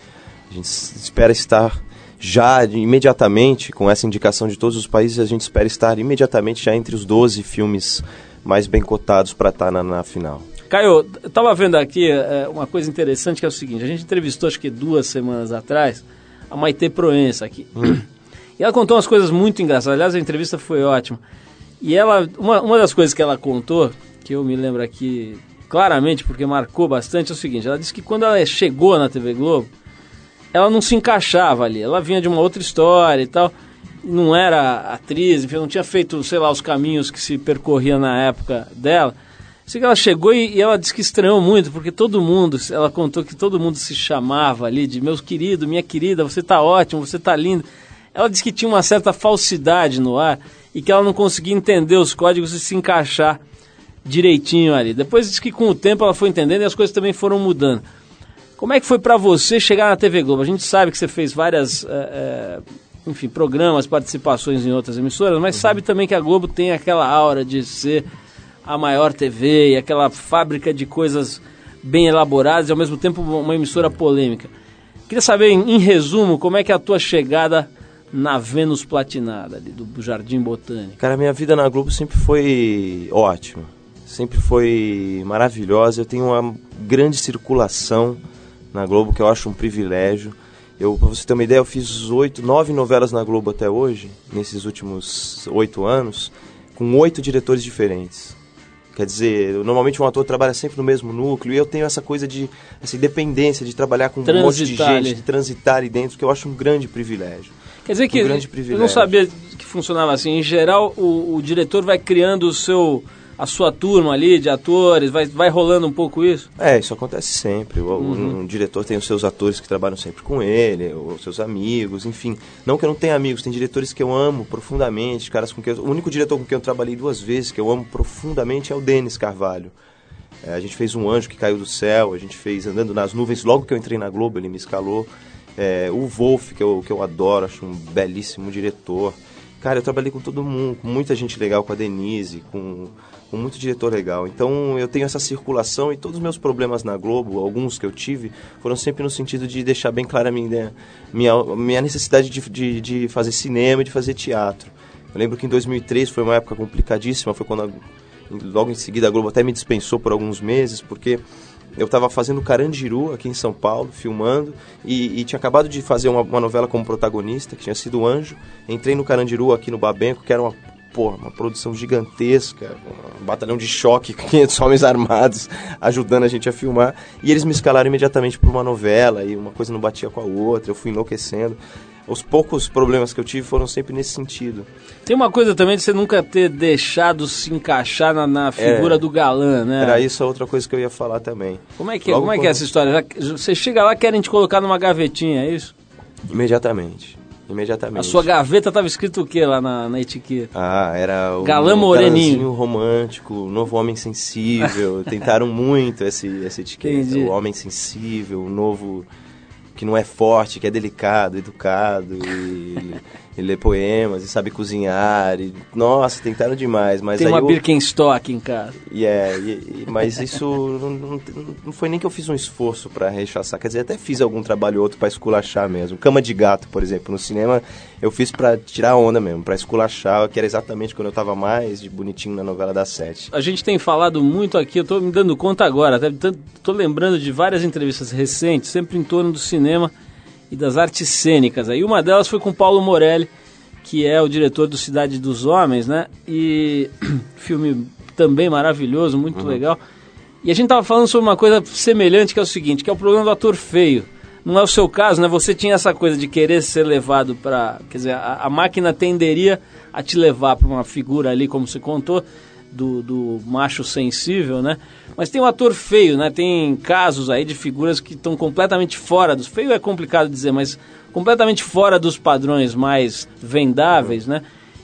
[0.50, 1.82] A gente espera estar
[2.18, 6.74] já imediatamente, com essa indicação de todos os países, a gente espera estar imediatamente já
[6.74, 8.02] entre os 12 filmes
[8.44, 10.40] mais bem cotados para estar na, na final.
[10.68, 14.02] Caio, eu tava vendo aqui é, uma coisa interessante que é o seguinte, a gente
[14.02, 16.04] entrevistou acho que duas semanas atrás
[16.54, 17.66] a Maite Proença aqui.
[18.56, 19.94] E ela contou umas coisas muito engraçadas.
[19.96, 21.18] Aliás, a entrevista foi ótima.
[21.82, 23.90] E ela, uma, uma das coisas que ela contou,
[24.22, 25.36] que eu me lembro aqui
[25.68, 29.34] claramente, porque marcou bastante, é o seguinte: ela disse que quando ela chegou na TV
[29.34, 29.68] Globo,
[30.52, 31.82] ela não se encaixava ali.
[31.82, 33.52] Ela vinha de uma outra história e tal.
[34.04, 38.16] Não era atriz, enfim, não tinha feito, sei lá, os caminhos que se percorria na
[38.22, 39.12] época dela.
[39.66, 42.90] Sei que ela chegou e, e ela disse que estranhou muito, porque todo mundo, ela
[42.90, 47.06] contou que todo mundo se chamava ali de meu querido, minha querida, você tá ótimo,
[47.06, 47.64] você tá lindo.
[48.12, 50.38] Ela disse que tinha uma certa falsidade no ar
[50.74, 53.40] e que ela não conseguia entender os códigos e se encaixar
[54.04, 54.92] direitinho ali.
[54.92, 57.82] Depois disse que com o tempo ela foi entendendo e as coisas também foram mudando.
[58.56, 60.42] Como é que foi pra você chegar na TV Globo?
[60.42, 62.60] A gente sabe que você fez várias, eh, eh,
[63.06, 67.44] enfim, programas, participações em outras emissoras, mas sabe também que a Globo tem aquela aura
[67.44, 68.04] de ser
[68.66, 71.40] a maior TV e aquela fábrica de coisas
[71.82, 74.48] bem elaboradas e ao mesmo tempo uma emissora polêmica.
[75.08, 77.68] Queria saber, em, em resumo, como é que é a tua chegada
[78.12, 80.96] na Vênus Platinada ali do Jardim Botânico.
[80.96, 83.64] Cara, minha vida na Globo sempre foi ótima,
[84.06, 86.00] sempre foi maravilhosa.
[86.00, 88.16] Eu tenho uma grande circulação
[88.72, 90.32] na Globo que eu acho um privilégio.
[90.78, 94.10] Eu, pra você ter uma ideia, eu fiz oito, nove novelas na Globo até hoje,
[94.32, 96.32] nesses últimos oito anos,
[96.74, 98.36] com oito diretores diferentes.
[98.94, 102.28] Quer dizer, normalmente um ator trabalha sempre no mesmo núcleo e eu tenho essa coisa
[102.28, 102.48] de
[102.80, 105.14] essa independência de trabalhar com um monte de Transitar gente, ali.
[105.14, 107.52] de transitar ali dentro, que eu acho um grande privilégio.
[107.84, 109.26] Quer dizer que Um grande eu não sabia
[109.58, 110.38] que funcionava assim.
[110.38, 113.04] Em geral, o, o diretor vai criando o seu,
[113.36, 116.50] a sua turma ali de atores, vai, vai rolando um pouco isso.
[116.58, 117.80] É, isso acontece sempre.
[117.80, 118.40] O, Uhum.
[118.40, 122.36] um diretor tem os seus atores que trabalham sempre com ele, os seus amigos, enfim.
[122.64, 125.74] Não que eu não tenha amigos, tem diretores que eu amo profundamente, caras com quem
[125.74, 128.76] eu, o único diretor com quem eu trabalhei duas vezes que eu amo profundamente é
[128.76, 129.70] o Denis Carvalho.
[130.46, 133.14] É, a gente fez um anjo que caiu do céu, a gente fez andando nas
[133.14, 133.44] nuvens.
[133.44, 135.06] Logo que eu entrei na Globo, ele me escalou.
[135.56, 139.14] É, o Wolf, que eu, que eu adoro, acho um belíssimo diretor.
[139.60, 142.88] Cara, eu trabalhei com todo mundo, com muita gente legal, com a Denise, com,
[143.34, 144.28] com muito diretor legal.
[144.28, 147.90] Então eu tenho essa circulação e todos os meus problemas na Globo, alguns que eu
[147.90, 150.72] tive, foram sempre no sentido de deixar bem clara a minha,
[151.12, 154.70] minha, minha necessidade de, de, de fazer cinema e de fazer teatro.
[155.12, 157.68] Eu lembro que em 2003 foi uma época complicadíssima, foi quando a,
[158.30, 161.18] logo em seguida a Globo até me dispensou por alguns meses, porque
[161.76, 166.08] eu estava fazendo Carandiru aqui em São Paulo, filmando, e, e tinha acabado de fazer
[166.08, 168.36] uma, uma novela como protagonista, que tinha sido Anjo.
[168.68, 170.54] Entrei no Carandiru aqui no Babenco, que era uma,
[170.94, 172.76] porra, uma produção gigantesca,
[173.20, 175.48] um batalhão de choque com 500 homens armados
[175.80, 176.94] ajudando a gente a filmar.
[177.22, 180.24] E eles me escalaram imediatamente para uma novela, e uma coisa não batia com a
[180.24, 181.56] outra, eu fui enlouquecendo.
[182.06, 184.66] Os poucos problemas que eu tive foram sempre nesse sentido.
[185.06, 188.98] Tem uma coisa também de você nunca ter deixado se encaixar na, na figura É.
[188.98, 189.82] do galã, né?
[189.82, 191.58] Era isso a outra coisa que eu ia falar também.
[191.78, 192.92] Como é que, Logo como é, que é essa história?
[193.18, 195.74] Já- você chega lá querem te colocar numa gavetinha, é isso?
[196.30, 197.18] Imediatamente.
[197.48, 198.00] Imediatamente.
[198.00, 200.50] A sua gaveta tava escrito o que lá na, na etiqueta?
[200.54, 202.50] Ah, era o Galã moreninho.
[202.52, 205.04] romântico, novo homem sensível.
[205.08, 206.94] Tentaram muito esse, essa etiqueta.
[206.94, 207.20] Entendi.
[207.20, 209.04] O homem sensível, o novo.
[209.76, 212.94] que não é forte, que é delicado, educado, e,
[213.36, 217.46] e lê poemas, e sabe cozinhar, e, nossa, tentaram demais, mas Tem aí uma eu-
[217.46, 218.74] Birkenstock em casa.
[218.92, 220.44] e é, e- e- mas isso
[220.80, 221.20] não, não,
[221.66, 224.42] não foi nem que eu fiz um esforço pra rechaçar, quer dizer, até fiz algum
[224.42, 225.98] trabalho ou outro pra esculachar mesmo.
[225.98, 227.62] Cama de gato, por exemplo, no cinema
[228.00, 231.80] eu fiz pra tirar onda mesmo, pra esculachar, que era exatamente quando eu tava mais
[231.80, 233.30] de bonitinho na novela das sete.
[233.32, 236.12] A gente tem falado muito aqui, eu tô me dando conta agora, até
[236.62, 239.90] tô lembrando de várias entrevistas recentes, sempre em torno do cinema
[240.54, 241.68] e das artes cênicas.
[241.68, 243.28] Aí uma delas foi com Paulo Morelli,
[243.82, 246.06] que é o diretor do Cidade dos Homens, né?
[246.26, 246.88] E
[247.36, 247.86] filme
[248.16, 249.78] também maravilhoso, muito legal.
[250.42, 252.92] E a gente tava falando sobre uma coisa semelhante, que é o seguinte, que é
[252.92, 254.04] o problema do ator feio.
[254.44, 255.26] Não é o seu caso, né?
[255.26, 259.60] Você tinha essa coisa de querer ser levado para, quer dizer, a, a máquina tenderia
[259.92, 262.22] a te levar para uma figura ali, como você contou,
[262.74, 264.76] do, do macho sensível, né?
[265.16, 266.30] Mas tem o ator feio, né?
[266.30, 269.46] Tem casos aí de figuras que estão completamente fora dos.
[269.46, 270.78] Feio é complicado dizer, mas
[271.12, 274.42] completamente fora dos padrões mais vendáveis, né?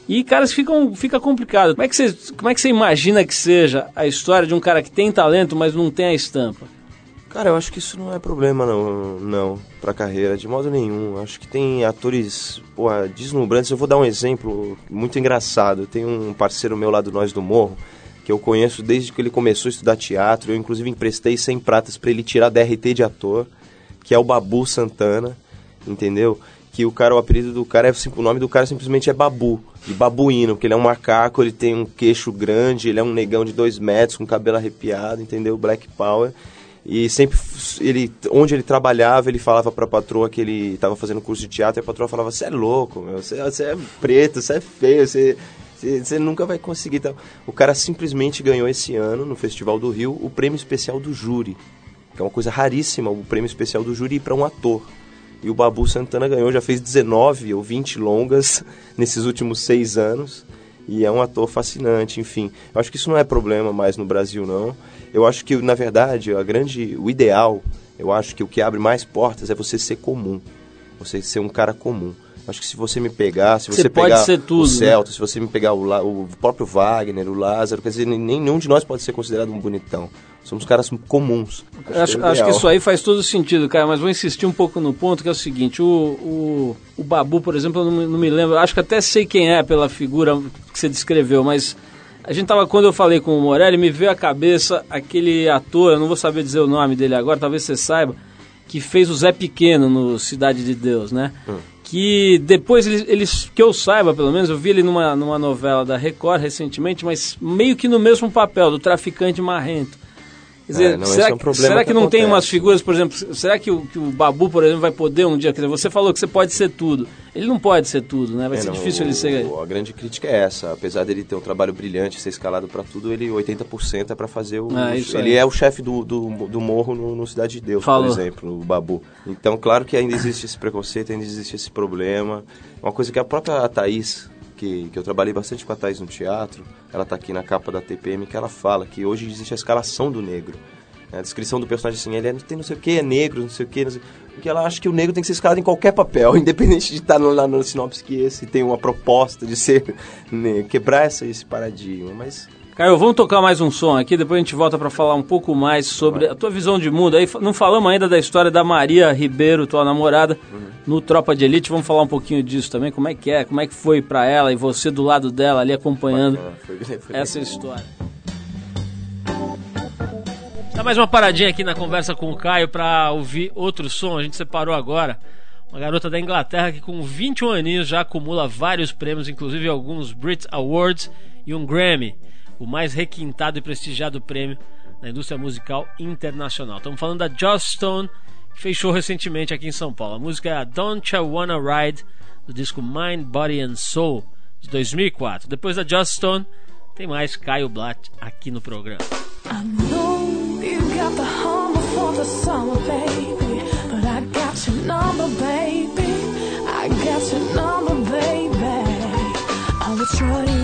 [0.09, 1.75] E, caras, ficam, fica complicado.
[1.75, 4.59] Como é, que você, como é que você imagina que seja a história de um
[4.59, 6.67] cara que tem talento, mas não tem a estampa?
[7.31, 11.17] Cara, eu acho que isso não é problema não, não, pra carreira, de modo nenhum.
[11.23, 13.71] Acho que tem atores, pô, deslumbrantes.
[13.71, 15.87] Eu vou dar um exemplo muito engraçado.
[15.87, 17.77] Tem um parceiro meu lá do Nós do Morro,
[18.25, 20.51] que eu conheço desde que ele começou a estudar teatro.
[20.51, 23.47] Eu, inclusive, emprestei 100 pratas pra ele tirar DRT de ator,
[24.03, 25.37] que é o Babu Santana,
[25.87, 26.37] entendeu?
[26.73, 29.13] Que o cara, o apelido do cara é, sim- o nome do cara simplesmente é
[29.13, 33.03] Babu, de babuíno, porque ele é um macaco, ele tem um queixo grande, ele é
[33.05, 35.57] um negão de dois metros, com cabelo arrepiado, entendeu?
[35.57, 36.33] Black Power.
[36.91, 37.39] E sempre,
[37.81, 41.79] ele, onde ele trabalhava, ele falava pra patroa que ele estava fazendo curso de teatro,
[41.79, 45.07] e a patroa falava, você é louco, meu, você, você é preto, você é feio,
[45.07, 45.37] você,
[45.77, 46.99] você nunca vai conseguir.
[46.99, 47.15] Tal.
[47.47, 51.57] O cara simplesmente ganhou esse ano, no Festival do Rio, o prêmio especial do júri,
[52.17, 54.83] que é uma coisa raríssima, o prêmio especial do júri para um ator.
[55.45, 58.65] E o Babu Santana ganhou, já fez 19 ou 20 longas
[58.99, 60.45] nesses últimos seis anos.
[60.89, 62.51] E é um ator fascinante, enfim.
[62.75, 64.75] Eu acho que isso não é problema mais no Brasil, não.
[65.13, 67.63] Eu acho que, na verdade, a grande, o ideal,
[67.99, 70.41] eu acho que o que abre mais portas é você ser comum.
[70.99, 72.15] Você ser um cara comum.
[72.49, 74.69] Acho que se você me pegar, se Você você, pode pegar ser tudo, o né?
[74.71, 78.19] Celto, se você me pegar o, La- o próprio Wagner, o Lázaro, quer dizer, nem-
[78.19, 80.09] nenhum de nós pode ser considerado um bonitão.
[80.43, 81.65] Somos caras comuns.
[81.95, 84.53] Acho, que é acho que isso aí faz todo sentido, cara, mas vou insistir um
[84.53, 87.93] pouco no ponto que é o seguinte: o, o, o Babu, por exemplo, eu não,
[87.93, 90.37] me- não me lembro, acho que até sei quem é pela figura
[90.73, 91.77] que você descreveu, mas
[92.31, 95.93] a gente tava, quando eu falei com o Morelli, me veio à cabeça aquele ator,
[95.95, 98.15] eu não vou saber dizer o nome dele agora, talvez você saiba,
[98.69, 101.33] que fez o Zé Pequeno no Cidade de Deus, né?
[101.83, 105.85] Que depois, eles, eles- que eu saiba, pelo menos, eu vi ele numa, numa novela
[105.85, 109.99] da Record recentemente, mas meio que no mesmo papel, do traficante marrento.
[110.71, 112.25] Quer dizer, É, não, será, é um que- será que, não tem acontece.
[112.27, 115.37] umas figuras, por exemplo, será que o, que o Babu, por exemplo, vai poder um
[115.37, 115.53] dia?
[115.53, 117.09] Quer dizer, você falou que você pode ser tudo.
[117.35, 118.49] Ele não pode ser tudo, né?
[118.49, 119.47] Vai É, ser não, difícil o- ele ser.
[119.61, 120.73] A grande crítica é essa.
[120.73, 124.61] Apesar dele ter um trabalho brilhante, ser escalado pra tudo, ele 80% é pra fazer
[124.61, 124.69] o.
[124.95, 128.07] Isso ele é o chefe do, do, do morro no, no Cidade de Deus, Falou.
[128.09, 129.03] por exemplo, o Babu.
[129.27, 132.45] Então, claro que ainda existe esse preconceito, ainda existe esse problema.
[132.83, 134.29] Uma coisa que a própria Thaís,
[134.61, 137.73] que, que eu trabalhei bastante com a Thaís no teatro, ela tá aqui na capa
[137.73, 140.59] da TPM, que ela fala que hoje existe a escalação do negro.
[141.11, 143.49] A descrição do personagem assim, ele é, tem não sei o que, é negro, não
[143.49, 144.03] sei o que, não sei...
[144.35, 146.99] porque ela acha que o negro tem que ser escalado em qualquer papel, independente de
[146.99, 149.95] estar no, lá no sinopse que esse tem uma proposta de ser,
[150.31, 152.47] né, quebrar essa, esse paradigma, mas
[152.81, 155.55] Caio, vamos tocar mais um som aqui, depois a gente volta para falar um pouco
[155.55, 157.15] mais sobre a tua visão de mundo.
[157.15, 160.39] Aí não falamos ainda da história da Maria Ribeiro, tua namorada,
[160.87, 161.69] no Tropa de Elite.
[161.69, 164.25] Vamos falar um pouquinho disso também, como é que é, como é que foi para
[164.25, 167.85] ela e você do lado dela ali acompanhando foi, foi essa história.
[170.75, 174.17] Dá mais uma paradinha aqui na conversa com o Caio pra ouvir outro som.
[174.17, 175.21] A gente separou agora.
[175.71, 180.47] Uma garota da Inglaterra que com 21 aninhos já acumula vários prêmios, inclusive alguns Brit
[180.51, 181.11] Awards
[181.47, 182.17] e um Grammy,
[182.61, 184.59] o mais requintado e prestigiado prêmio
[185.01, 186.77] na indústria musical internacional.
[186.77, 188.09] Estamos falando da Joss Stone,
[188.55, 190.17] que fez show recentemente aqui em São Paulo.
[190.17, 192.05] A música é a Don't You Wanna Ride,
[192.47, 194.23] do disco Mind, Body and Soul,
[194.61, 195.49] de 2004.
[195.49, 196.47] Depois da Joss Stone,
[196.95, 199.01] tem mais Caio Blatt aqui no programa.
[210.23, 210.60] I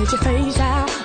[0.00, 0.99] Get your face out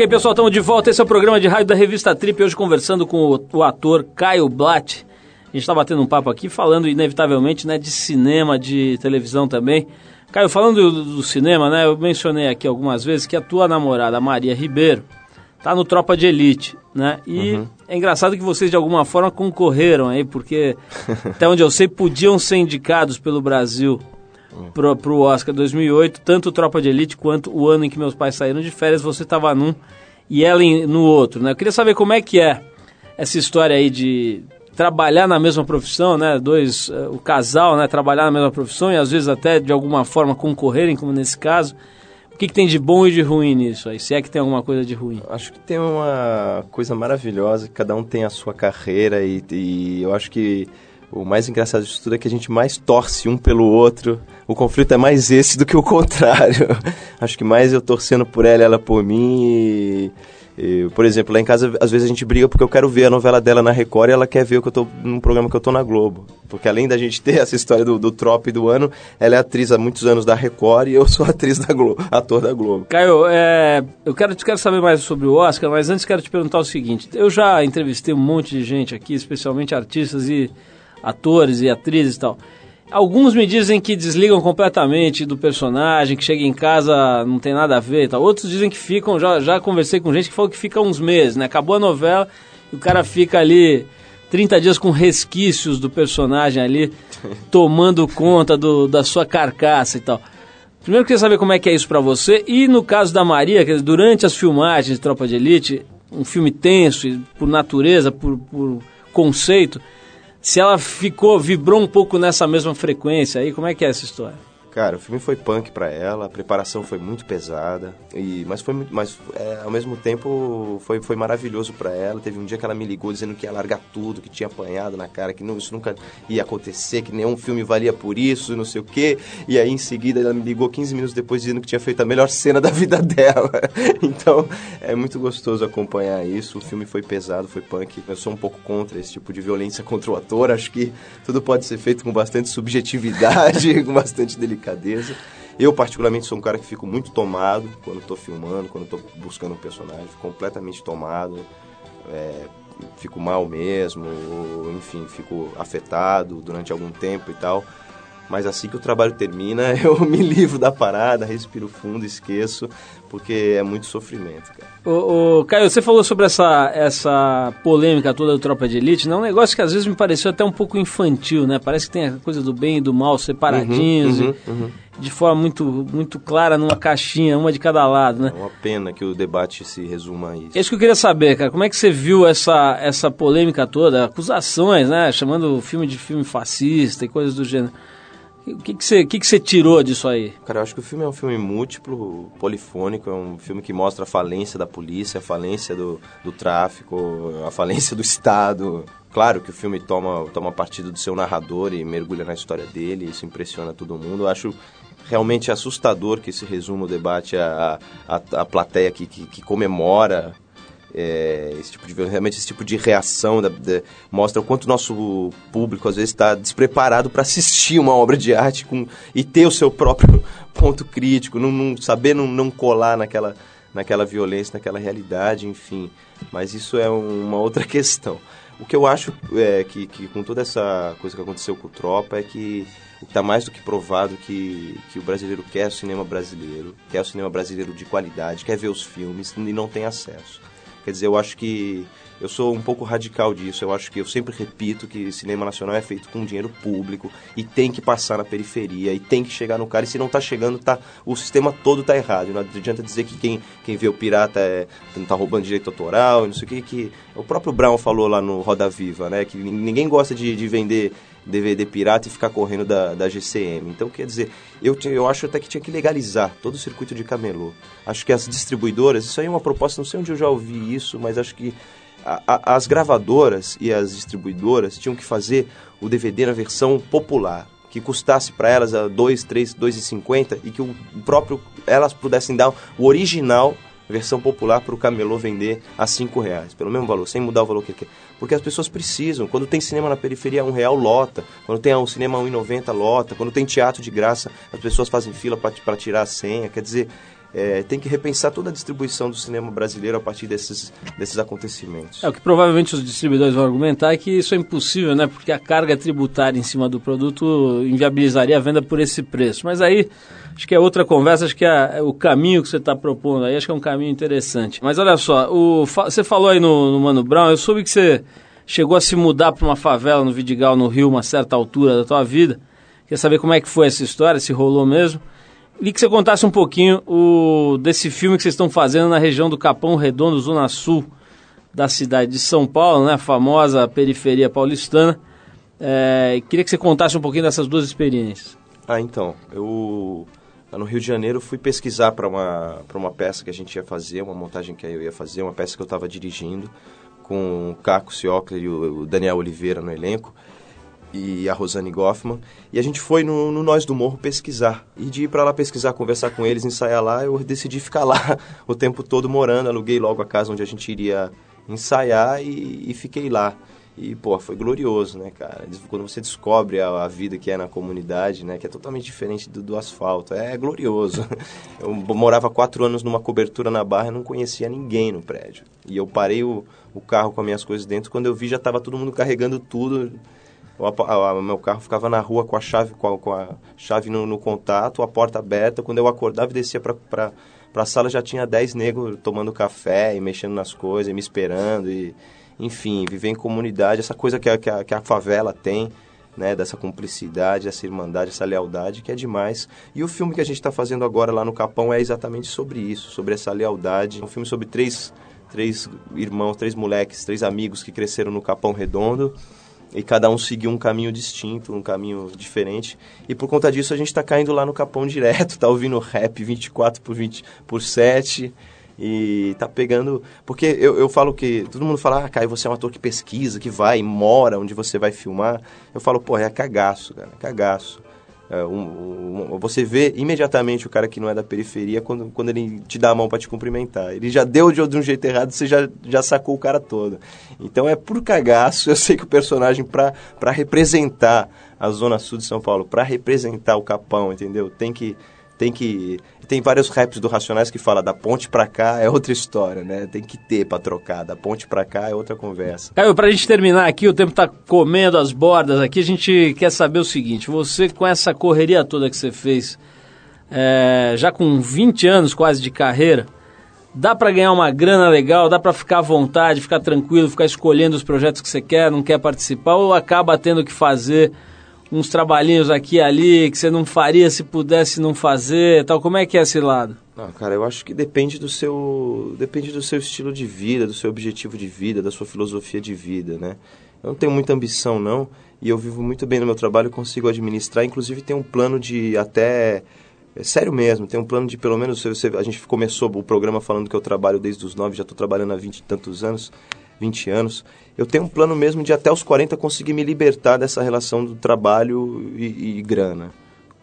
[0.00, 0.88] Ok, pessoal, estamos de volta.
[0.88, 2.42] Esse é o programa de rádio da revista Trip.
[2.42, 5.04] Hoje conversando com o, o ator Caio Blatt.
[5.42, 9.86] A gente está batendo um papo aqui, falando inevitavelmente né, de cinema, de televisão também.
[10.32, 14.18] Caio, falando do, do cinema, né, eu mencionei aqui algumas vezes que a tua namorada,
[14.22, 15.04] Maria Ribeiro,
[15.62, 17.18] tá no Tropa de Elite, né?
[17.26, 20.78] E é engraçado que vocês de alguma forma concorreram aí, porque
[21.26, 24.00] até onde eu sei podiam ser indicados pelo Brasil
[24.74, 28.34] pro, pro Oscar 2008, tanto Tropa de Elite quanto o ano em que meus pais
[28.34, 29.74] saíram de férias, você estava num
[30.28, 31.52] e ela em- no outro, né?
[31.52, 32.60] Eu queria saber como é que é
[33.18, 34.42] essa história aí de
[34.76, 36.38] trabalhar na mesma profissão, né?
[36.38, 37.86] Dois, eh, o casal, né?
[37.88, 41.74] Trabalhar na mesma profissão e às vezes até de alguma forma concorrerem, como nesse caso.
[42.32, 44.00] O que, que tem de bom e de ruim nisso aí?
[44.00, 45.20] Se é que tem alguma coisa de ruim.
[45.28, 50.14] Acho que tem uma coisa maravilhosa, cada um tem a sua carreira e, e eu
[50.14, 50.66] acho que
[51.12, 54.20] o mais engraçado disso tudo é que a gente mais torce um pelo outro.
[54.46, 56.68] O conflito é mais esse do que o contrário.
[57.20, 59.42] acho que mais eu torcendo por ela, ela por mim.
[59.44, 60.10] E,
[60.56, 63.06] e, por exemplo, lá em casa, às vezes a gente briga porque eu quero ver
[63.06, 65.50] a novela dela na Record e ela quer ver o que eu tô num programa
[65.50, 66.26] que eu tô na Globo.
[66.48, 68.88] Porque além da gente ter essa história do, do trope do ano,
[69.18, 72.40] ela é atriz há muitos anos da Record e eu sou atriz da Globo, ator
[72.40, 72.86] da Globo.
[72.88, 76.60] Caio, é, eu quero, quero saber mais sobre o Oscar, mas antes quero te perguntar
[76.60, 80.48] o seguinte: eu já entrevistei um monte de gente aqui, especialmente artistas e
[81.02, 82.38] atores e atrizes e tal.
[82.90, 87.76] Alguns me dizem que desligam completamente do personagem, que chega em casa não tem nada
[87.76, 88.20] a ver e tal.
[88.20, 91.36] Outros dizem que ficam, já, já conversei com gente que falou que fica uns meses,
[91.36, 91.44] né?
[91.44, 92.28] Acabou a novela
[92.72, 93.86] e o cara fica ali
[94.28, 96.92] 30 dias com resquícios do personagem ali,
[97.48, 100.20] tomando conta do, da sua carcaça e tal.
[100.82, 102.42] Primeiro eu queria saber como é que é isso pra você.
[102.48, 106.50] E no caso da Maria, dizer, durante as filmagens de Tropa de Elite, um filme
[106.50, 108.82] tenso, e por natureza, por, por
[109.12, 109.80] conceito,
[110.40, 114.04] se ela ficou, vibrou um pouco nessa mesma frequência aí, como é que é essa
[114.04, 114.49] história?
[114.70, 118.86] Cara, o filme foi punk pra ela, a preparação foi muito pesada, e mas foi
[118.88, 122.20] mas é, ao mesmo tempo foi, foi maravilhoso pra ela.
[122.20, 124.96] Teve um dia que ela me ligou dizendo que ia largar tudo, que tinha apanhado
[124.96, 125.96] na cara, que não, isso nunca
[126.28, 129.18] ia acontecer, que nenhum filme valia por isso, não sei o quê.
[129.48, 132.04] E aí em seguida ela me ligou 15 minutos depois dizendo que tinha feito a
[132.04, 133.50] melhor cena da vida dela.
[134.00, 134.48] então
[134.80, 136.58] é muito gostoso acompanhar isso.
[136.58, 138.04] O filme foi pesado, foi punk.
[138.06, 140.52] Eu sou um pouco contra esse tipo de violência contra o ator.
[140.52, 140.92] Acho que
[141.24, 144.59] tudo pode ser feito com bastante subjetividade, com bastante delicadeza.
[145.58, 149.52] Eu, particularmente, sou um cara que fico muito tomado quando estou filmando, quando estou buscando
[149.52, 151.44] um personagem, completamente tomado,
[152.08, 152.46] é,
[152.96, 157.64] fico mal mesmo, ou, enfim, fico afetado durante algum tempo e tal.
[158.28, 162.68] Mas assim que o trabalho termina, eu me livro da parada, respiro fundo, esqueço,
[163.08, 164.69] porque é muito sofrimento, cara.
[164.84, 169.14] Ô, ô, Caio, você falou sobre essa, essa polêmica toda do Tropa de Elite, né?
[169.14, 171.58] Um negócio que às vezes me pareceu até um pouco infantil, né?
[171.62, 174.70] Parece que tem a coisa do bem e do mal separadinhos, Uhum, e uhum, uhum.
[174.98, 178.32] de forma muito, muito clara numa caixinha, uma de cada lado, né?
[178.34, 180.56] É uma pena que o debate se resuma a isso.
[180.56, 181.50] É isso que eu queria saber, cara.
[181.50, 184.06] Como é que você viu essa, essa polêmica toda?
[184.06, 185.12] Acusações, né?
[185.12, 187.72] Chamando o filme de filme fascista e coisas do gênero.
[188.46, 190.32] O que, que, você, que, que você tirou disso aí?
[190.46, 193.72] Cara, eu acho que o filme é um filme múltiplo, polifônico, é um filme que
[193.72, 198.84] mostra a falência da polícia, a falência do, do tráfico, a falência do Estado.
[199.12, 203.06] Claro que o filme toma, toma partido do seu narrador e mergulha na história dele,
[203.06, 204.22] isso impressiona todo mundo.
[204.22, 204.54] Eu acho
[205.08, 210.34] realmente assustador que se resuma o debate à, à, à plateia que, que, que comemora
[210.94, 214.68] é, esse tipo de realmente esse tipo de reação da, da- mostra o quanto o
[214.68, 219.46] nosso público às vezes está despreparado para assistir uma obra de arte com, e ter
[219.46, 220.22] o seu próprio
[220.54, 223.34] ponto crítico, não, não- saber não, não colar naquela
[223.72, 225.88] naquela violência, naquela realidade, enfim.
[226.32, 228.18] Mas isso é um- uma outra questão.
[228.58, 231.70] O que eu acho é que, que com toda essa coisa que aconteceu com o
[231.70, 232.66] Tropa é que
[233.00, 237.04] está mais do que provado que, que o brasileiro quer o cinema brasileiro, quer o
[237.04, 240.40] cinema brasileiro de qualidade, quer ver os filmes e não tem acesso.
[240.90, 241.86] Quer dizer, eu acho que
[242.20, 243.64] eu sou um pouco radical disso.
[243.64, 247.44] Eu acho que eu sempre repito que cinema nacional é feito com dinheiro público e
[247.44, 249.84] tem que passar na periferia e tem que chegar no cara.
[249.84, 252.32] E se não tá chegando, tá, o sistema todo tá errado.
[252.32, 254.66] Não adianta dizer que quem, quem vê o pirata é,
[255.06, 256.92] tá roubando direito autoral, não sei o que, que.
[257.14, 259.24] O próprio Brown falou lá no Roda Viva, né?
[259.24, 260.92] Que ninguém gosta de, de vender
[261.26, 263.70] DVD pirata e ficar correndo da, da GCM.
[263.70, 264.30] Então, quer dizer,
[264.62, 267.52] eu, eu acho até que tinha que legalizar todo o circuito de camelô.
[267.86, 270.74] Acho que as distribuidoras, isso aí é uma proposta, não sei onde eu já ouvi
[270.74, 271.52] isso, mas acho que
[272.04, 275.46] a- a- as gravadoras e as distribuidoras tinham que fazer
[275.80, 280.60] o DVD na versão popular, que custasse para elas a 2, 3, 2,50 e que
[280.62, 283.54] o próprio elas pudessem dar o original
[283.90, 287.46] versão popular para o camelô vender a cinco reais, pelo mesmo valor, sem mudar o
[287.46, 287.88] valor que ele quer.
[288.18, 289.26] Porque as pessoas precisam.
[289.26, 291.24] Quando tem cinema na periferia, um real lota.
[291.46, 293.14] Quando tem um cinema a 1,90 lota.
[293.14, 296.48] Quando tem teatro de graça, as pessoas fazem fila para tirar a senha.
[296.48, 296.88] Quer dizer,
[297.32, 302.02] é, tem que repensar toda a distribuição do cinema brasileiro a partir desses, desses acontecimentos.
[302.02, 305.06] É, o que provavelmente os distribuidores vão argumentar é que isso é impossível, né?
[305.06, 309.46] Porque a carga tributária em cima do produto inviabilizaria a venda por esse preço.
[309.46, 309.88] Mas aí,
[310.34, 313.36] acho que é outra conversa, acho que é o caminho que você está propondo aí,
[313.36, 314.58] acho que é um caminho interessante.
[314.62, 318.02] Mas olha só, o, você falou aí no, no Mano Brown, eu soube que você
[318.44, 321.84] chegou a se mudar para uma favela no Vidigal, no Rio, uma certa altura da
[321.84, 322.40] tua vida.
[322.88, 325.00] Quer saber como é que foi essa história, se rolou mesmo?
[325.60, 329.28] Queria que você contasse um pouquinho o, desse filme que vocês estão fazendo na região
[329.28, 330.86] do Capão Redondo, Zona Sul
[331.52, 334.98] da cidade de São Paulo, né, a famosa periferia paulistana.
[335.60, 338.38] É, queria que você contasse um pouquinho dessas duas experiências.
[338.66, 340.08] Ah, então, eu
[340.50, 344.00] no Rio de Janeiro fui pesquisar para uma uma peça que a gente ia fazer,
[344.00, 346.50] uma montagem que eu ia fazer, uma peça que eu estava dirigindo
[347.02, 350.14] com o Caco Ciocler e o Daniel Oliveira no elenco
[350.92, 352.20] e a Rosane Goffman.
[352.52, 354.66] E a gente foi no, no Nós do Morro pesquisar.
[354.76, 358.18] E de ir para lá pesquisar, conversar com eles, ensaiar lá, eu decidi ficar lá
[358.46, 359.48] o tempo todo morando.
[359.48, 361.10] Aluguei logo a casa onde a gente iria
[361.48, 363.36] ensaiar e, e fiquei lá.
[363.78, 365.46] E, pô, foi glorioso, né, cara?
[365.68, 369.30] Quando você descobre a, a vida que é na comunidade, né, que é totalmente diferente
[369.30, 371.06] do, do asfalto, é glorioso.
[371.58, 375.44] Eu morava quatro anos numa cobertura na Barra e não conhecia ninguém no prédio.
[375.66, 378.36] E eu parei o, o carro com as minhas coisas dentro, quando eu vi já
[378.36, 379.92] estava todo mundo carregando tudo.
[380.60, 384.04] O meu carro ficava na rua com a chave, com a, com a chave no,
[384.04, 385.62] no contato, a porta aberta.
[385.62, 387.12] Quando eu acordava e descia para
[387.52, 391.00] para a sala já tinha 10 negros tomando café e mexendo nas coisas, e me
[391.00, 391.94] esperando e
[392.38, 395.70] enfim, viver em comunidade, essa coisa que a, que a, que a favela tem,
[396.16, 399.46] né, dessa cumplicidade, essa irmandade, essa lealdade, que é demais.
[399.74, 402.58] E o filme que a gente está fazendo agora lá no Capão é exatamente sobre
[402.58, 404.00] isso, sobre essa lealdade.
[404.00, 404.90] É um filme sobre três,
[405.30, 409.14] três irmãos, três moleques, três amigos que cresceram no Capão Redondo
[409.74, 412.78] e cada um seguiu um caminho distinto, um caminho diferente.
[413.08, 416.22] E por conta disso a gente está caindo lá no Capão direto, tá ouvindo rap
[416.22, 418.32] 24 por 20 por 7
[418.78, 420.02] e tá pegando.
[420.24, 421.46] Porque eu, eu falo que.
[421.50, 424.54] Todo mundo fala, ah, Caio, você é um ator que pesquisa, que vai, mora onde
[424.54, 425.40] você vai filmar.
[425.74, 427.82] Eu falo, pô, é cagaço, cara, cagaço.
[428.30, 432.28] É, um, um, você vê imediatamente o cara que não é da periferia quando, quando
[432.28, 433.92] ele te dá a mão para te cumprimentar.
[433.92, 437.00] Ele já deu de, um jeito errado, você já, já sacou o cara todo.
[437.40, 438.70] Então é por cagaço.
[438.70, 441.28] Eu sei que o personagem, para representar
[441.58, 444.48] a Zona Sul de São Paulo, para representar o Capão, entendeu?
[444.48, 444.96] Tem que
[445.36, 445.98] tem que
[446.30, 449.88] tem vários raps do Racionais que fala da ponte pra cá é outra história, né?
[449.90, 452.72] Tem que ter pra trocar, da ponte pra cá é outra conversa.
[452.72, 456.50] Caio, pra gente terminar aqui, o tempo tá comendo as bordas aqui, a gente quer
[456.50, 459.58] saber o seguinte, você com essa correria toda que você fez,
[460.30, 463.06] é, já com 20 anos quase de carreira,
[463.74, 467.74] dá para ganhar uma grana legal, dá para ficar à vontade, ficar tranquilo, ficar escolhendo
[467.74, 471.10] os projetos que você quer, não quer participar, ou acaba tendo que fazer
[471.70, 475.80] uns trabalhinhos aqui e ali que você não faria se pudesse não fazer, tal.
[475.80, 476.76] Como é que é esse lado?
[476.96, 480.74] Não, cara, eu acho que depende do seu depende do seu estilo de vida, do
[480.74, 483.36] seu objetivo de vida, da sua filosofia de vida, né?
[483.82, 485.08] Eu não tenho muita ambição não,
[485.40, 488.96] e eu vivo muito bem no meu trabalho, consigo administrar, inclusive tem um plano de
[488.96, 489.62] até
[490.14, 491.82] é sério mesmo, tem um plano de pelo menos.
[491.82, 494.96] Você, a gente começou o programa falando que eu trabalho desde os nove, já estou
[494.96, 496.32] trabalhando há vinte e tantos anos.
[496.80, 497.44] 20 anos,
[497.76, 501.14] eu tenho um plano mesmo de até os 40 conseguir me libertar dessa relação do
[501.14, 503.12] trabalho e, e grana.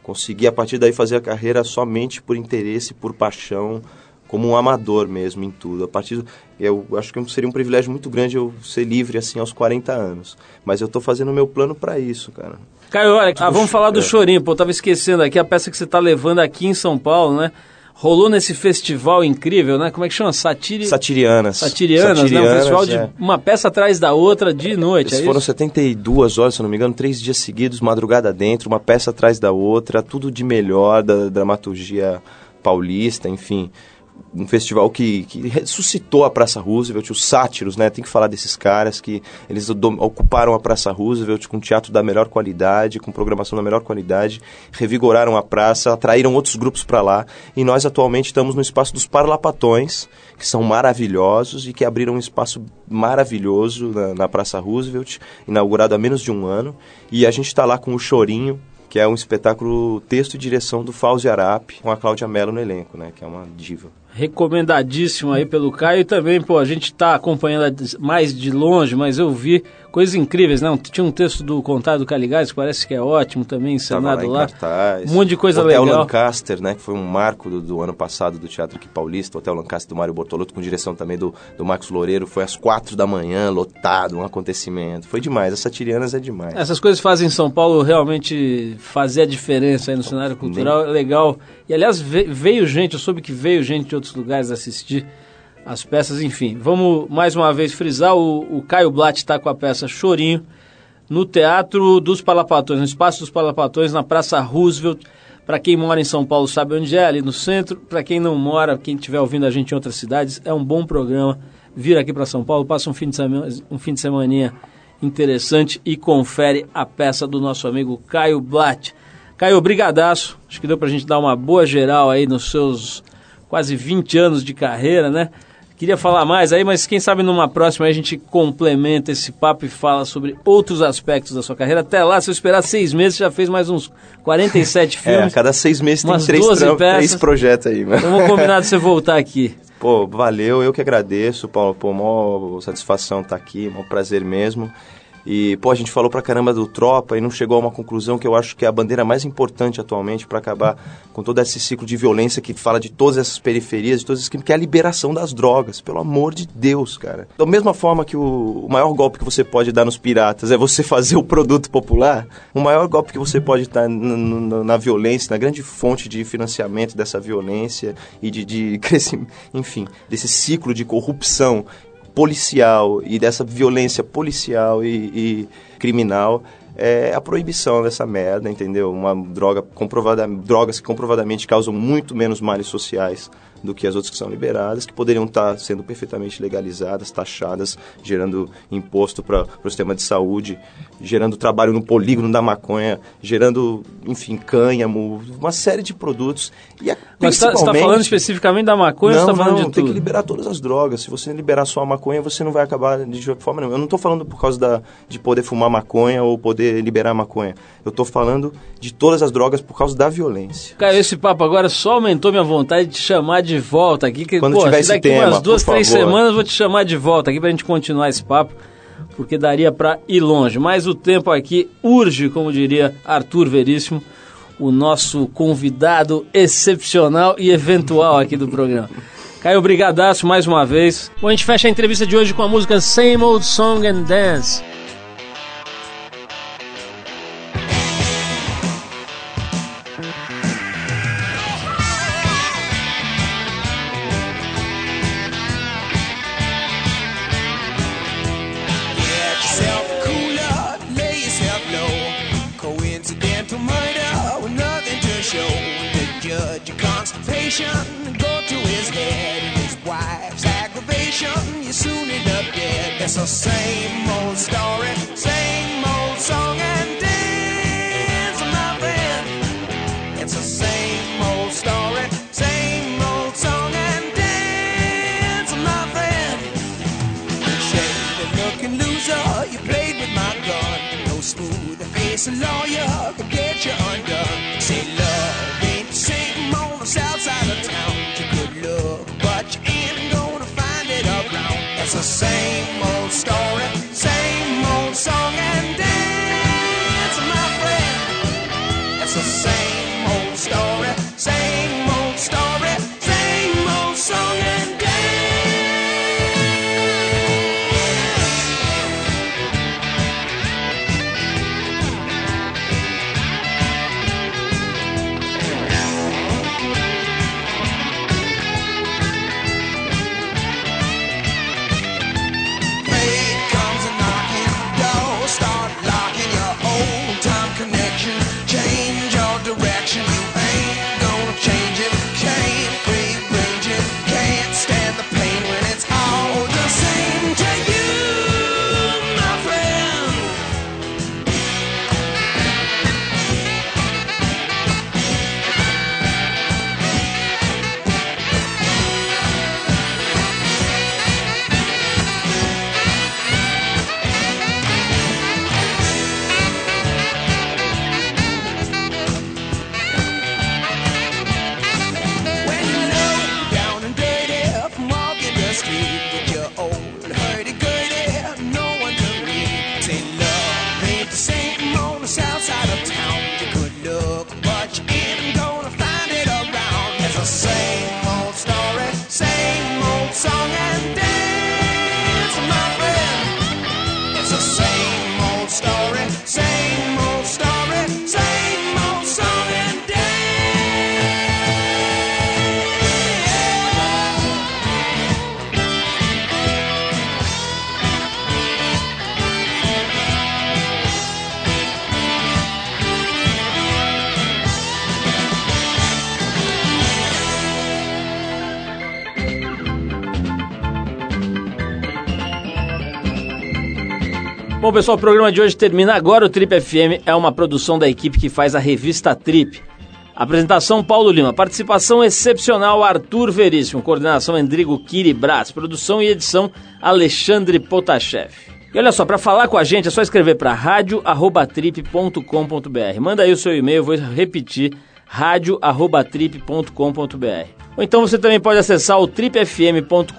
[0.03, 3.81] Conseguir a partir daí fazer a carreira somente por interesse, por paixão,
[4.27, 5.83] como um amador mesmo em tudo.
[5.83, 6.25] A partir do,
[6.59, 10.37] eu acho que seria um privilégio muito grande eu ser livre assim aos 40 anos,
[10.63, 12.55] mas eu estou fazendo o meu plano para isso, cara.
[12.89, 14.01] Caio, olha, ah, vamos falar do é.
[14.01, 16.97] Chorinho, pô, eu tava esquecendo aqui a peça que você está levando aqui em São
[16.97, 17.51] Paulo, né?
[17.99, 19.89] Rolou nesse festival incrível, né?
[19.89, 20.31] Como é que chama?
[20.31, 20.85] Satiri...
[20.85, 21.57] Satirianas.
[21.57, 22.51] Satirianas, Satirianas, né?
[22.51, 23.09] Um festival de é.
[23.17, 25.15] uma peça atrás da outra de noite.
[25.15, 25.47] É foram isso?
[25.47, 29.51] 72 horas, se não me engano, três dias seguidos, madrugada dentro, uma peça atrás da
[29.51, 32.21] outra, tudo de melhor da dramaturgia
[32.61, 33.71] paulista, enfim
[34.33, 37.89] um festival que, que ressuscitou a Praça Roosevelt, os sátiros, né?
[37.89, 42.27] Tem que falar desses caras que eles ocuparam a Praça Roosevelt com teatro da melhor
[42.27, 44.41] qualidade, com programação da melhor qualidade,
[44.71, 47.25] revigoraram a praça, atraíram outros grupos para lá.
[47.55, 50.07] E nós atualmente estamos no espaço dos Parlapatões,
[50.37, 55.97] que são maravilhosos e que abriram um espaço maravilhoso na, na Praça Roosevelt, inaugurado há
[55.97, 56.75] menos de um ano.
[57.11, 58.59] E a gente está lá com o Chorinho,
[58.89, 62.59] que é um espetáculo texto e direção do Fauzi Arap, com a Cláudia Mello no
[62.59, 66.01] elenco, né, que é uma diva recomendadíssimo aí pelo Caio.
[66.01, 69.63] E também, pô, a gente está acompanhando mais de longe, mas eu vi
[69.97, 70.77] coisas incríveis, não?
[70.77, 74.47] Tinha um texto do Contado que parece que é ótimo também, encenado lá.
[74.61, 74.99] lá.
[75.07, 76.01] Um monte de coisa Hotel legal.
[76.01, 79.55] Lancaster, né, que foi um marco do, do, ano passado do Teatro aqui paulista, Hotel
[79.55, 83.07] Lancaster do Mário Bortolotto, com direção também do, do Max Loureiro, foi às quatro da
[83.07, 85.07] manhã, lotado, um acontecimento.
[85.07, 86.53] Foi demais, as Satirianas é demais.
[86.55, 91.39] Essas coisas fazem São Paulo realmente fazer a diferença aí no cenário cultural, é legal.
[91.67, 95.07] E aliás, veio gente, eu soube que veio gente de outros lugares assistir
[95.67, 96.57] as peças, enfim.
[96.57, 100.45] Vamos mais uma vez frisar: o, o Caio Blatt está com a peça Chorinho
[101.09, 105.03] no Teatro dos Palapatões, no Espaço dos Palapatões, na Praça Roosevelt.
[105.45, 107.77] Para quem mora em São Paulo sabe onde é, ali no centro.
[107.77, 110.85] Para quem não mora, quem estiver ouvindo a gente em outras cidades, é um bom
[110.85, 111.37] programa
[111.75, 114.53] vir aqui para São Paulo, passa um fim de semana, um fim de semana
[115.01, 118.93] interessante e confere a peça do nosso amigo Caio Blatt.
[119.37, 120.37] Caio, brigadaço.
[120.49, 123.03] Acho que deu para a gente dar uma boa geral aí nos seus
[123.47, 125.29] quase 20 anos de carreira, né?
[125.77, 129.69] Queria falar mais aí, mas quem sabe numa próxima a gente complementa esse papo e
[129.69, 131.81] fala sobre outros aspectos da sua carreira.
[131.81, 133.91] Até lá, se eu esperar seis meses, já fez mais uns
[134.23, 135.21] 47 filmes.
[135.21, 136.45] É, a cada seis meses tem três,
[136.77, 137.85] três projetos aí.
[137.85, 138.01] Mano.
[138.01, 139.55] Vamos combinar de você voltar aqui.
[139.79, 141.75] Pô, valeu, eu que agradeço, Paulo.
[141.75, 144.71] Pô, maior satisfação estar tá aqui, maior prazer mesmo.
[145.29, 148.17] E, pô, a gente falou pra caramba do Tropa e não chegou a uma conclusão
[148.17, 150.77] que eu acho que é a bandeira mais importante atualmente para acabar
[151.11, 154.29] com todo esse ciclo de violência que fala de todas essas periferias, de todas essas
[154.29, 157.27] que é a liberação das drogas, pelo amor de Deus, cara.
[157.37, 160.55] Da mesma forma que o, o maior golpe que você pode dar nos piratas é
[160.55, 165.31] você fazer o produto popular, o maior golpe que você pode dar na, na violência,
[165.31, 170.85] na grande fonte de financiamento dessa violência e de, de crescimento, enfim, desse ciclo de
[170.85, 171.65] corrupção
[172.17, 176.41] policial e dessa violência policial e, e criminal
[176.75, 178.91] é a proibição dessa merda, entendeu?
[178.91, 183.29] Uma droga comprovada, drogas que comprovadamente causam muito menos males sociais
[183.63, 188.49] do que as outras que são liberadas, que poderiam estar sendo perfeitamente legalizadas, taxadas, gerando
[188.71, 190.57] imposto para o sistema de saúde,
[191.01, 196.51] gerando trabalho no polígono da maconha, gerando, enfim, cânhamo, uma série de produtos.
[196.81, 199.69] E a, Mas você está falando especificamente da maconha não, ou você está falando não,
[199.69, 199.93] de tem tudo?
[199.93, 201.01] que liberar todas as drogas.
[201.01, 203.75] Se você liberar só a maconha, você não vai acabar de forma nenhuma.
[203.75, 207.55] Eu não estou falando por causa da, de poder fumar maconha ou poder liberar maconha.
[207.83, 210.75] Eu estou falando de todas as drogas por causa da violência.
[210.77, 214.25] Cara, esse papo agora só aumentou minha vontade de te chamar de volta aqui.
[214.25, 216.05] Que, Quando pô, tiver se esse daqui tema, umas duas, por três favor.
[216.05, 218.53] semanas eu vou te chamar de volta aqui pra gente continuar esse papo,
[219.15, 220.59] porque daria pra ir longe.
[220.59, 224.01] Mas o tempo aqui urge, como diria Arthur Veríssimo,
[224.59, 228.89] o nosso convidado excepcional e eventual aqui do programa.
[229.41, 231.11] Caio, brigadaço mais uma vez.
[231.21, 234.01] Bom, a gente fecha a entrevista de hoje com a música Same Old Song and
[234.01, 234.63] Dance.
[263.17, 270.21] The same old story, same old song and dance, my friend.
[270.21, 276.39] It's the same old story, same old song and dance, my friend.
[277.69, 280.79] Shady looking loser, you played with my gun.
[281.07, 284.26] No smooth face lawyer could get you undone.
[414.67, 416.25] Bom, pessoal, o programa de hoje termina agora.
[416.25, 419.63] O Trip FM é uma produção da equipe que faz a revista Trip.
[420.13, 426.51] Apresentação Paulo Lima, participação excepcional Arthur Veríssimo, coordenação Endrigo Kiribras, produção e edição
[426.81, 428.33] Alexandre Potashev.
[428.73, 432.99] E olha só, para falar com a gente é só escrever para radio@trip.com.br.
[432.99, 434.73] Manda aí o seu e-mail, vou repetir
[435.05, 437.47] radio@trip.com.br.
[437.77, 440.11] Ou então você também pode acessar o tripfm.com.br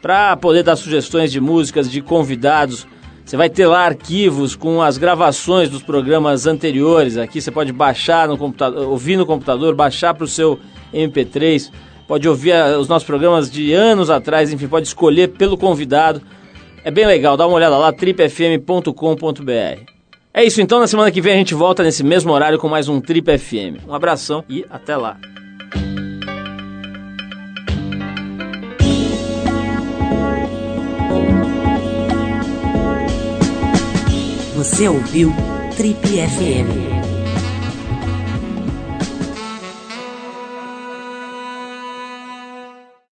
[0.00, 2.86] para poder dar sugestões de músicas, de convidados.
[3.26, 7.16] Você vai ter lá arquivos com as gravações dos programas anteriores.
[7.16, 10.60] Aqui você pode baixar no computador, ouvir no computador, baixar para o seu
[10.94, 11.72] MP3.
[12.06, 16.22] Pode ouvir os nossos programas de anos atrás, enfim, pode escolher pelo convidado.
[16.84, 18.92] É bem legal, dá uma olhada lá, tripfm.com.br.
[20.32, 22.88] É isso então, na semana que vem a gente volta nesse mesmo horário com mais
[22.88, 23.88] um Trip FM.
[23.88, 25.18] Um abração e até lá.
[34.66, 35.32] Você ouviu
[35.76, 36.95] Trip FM.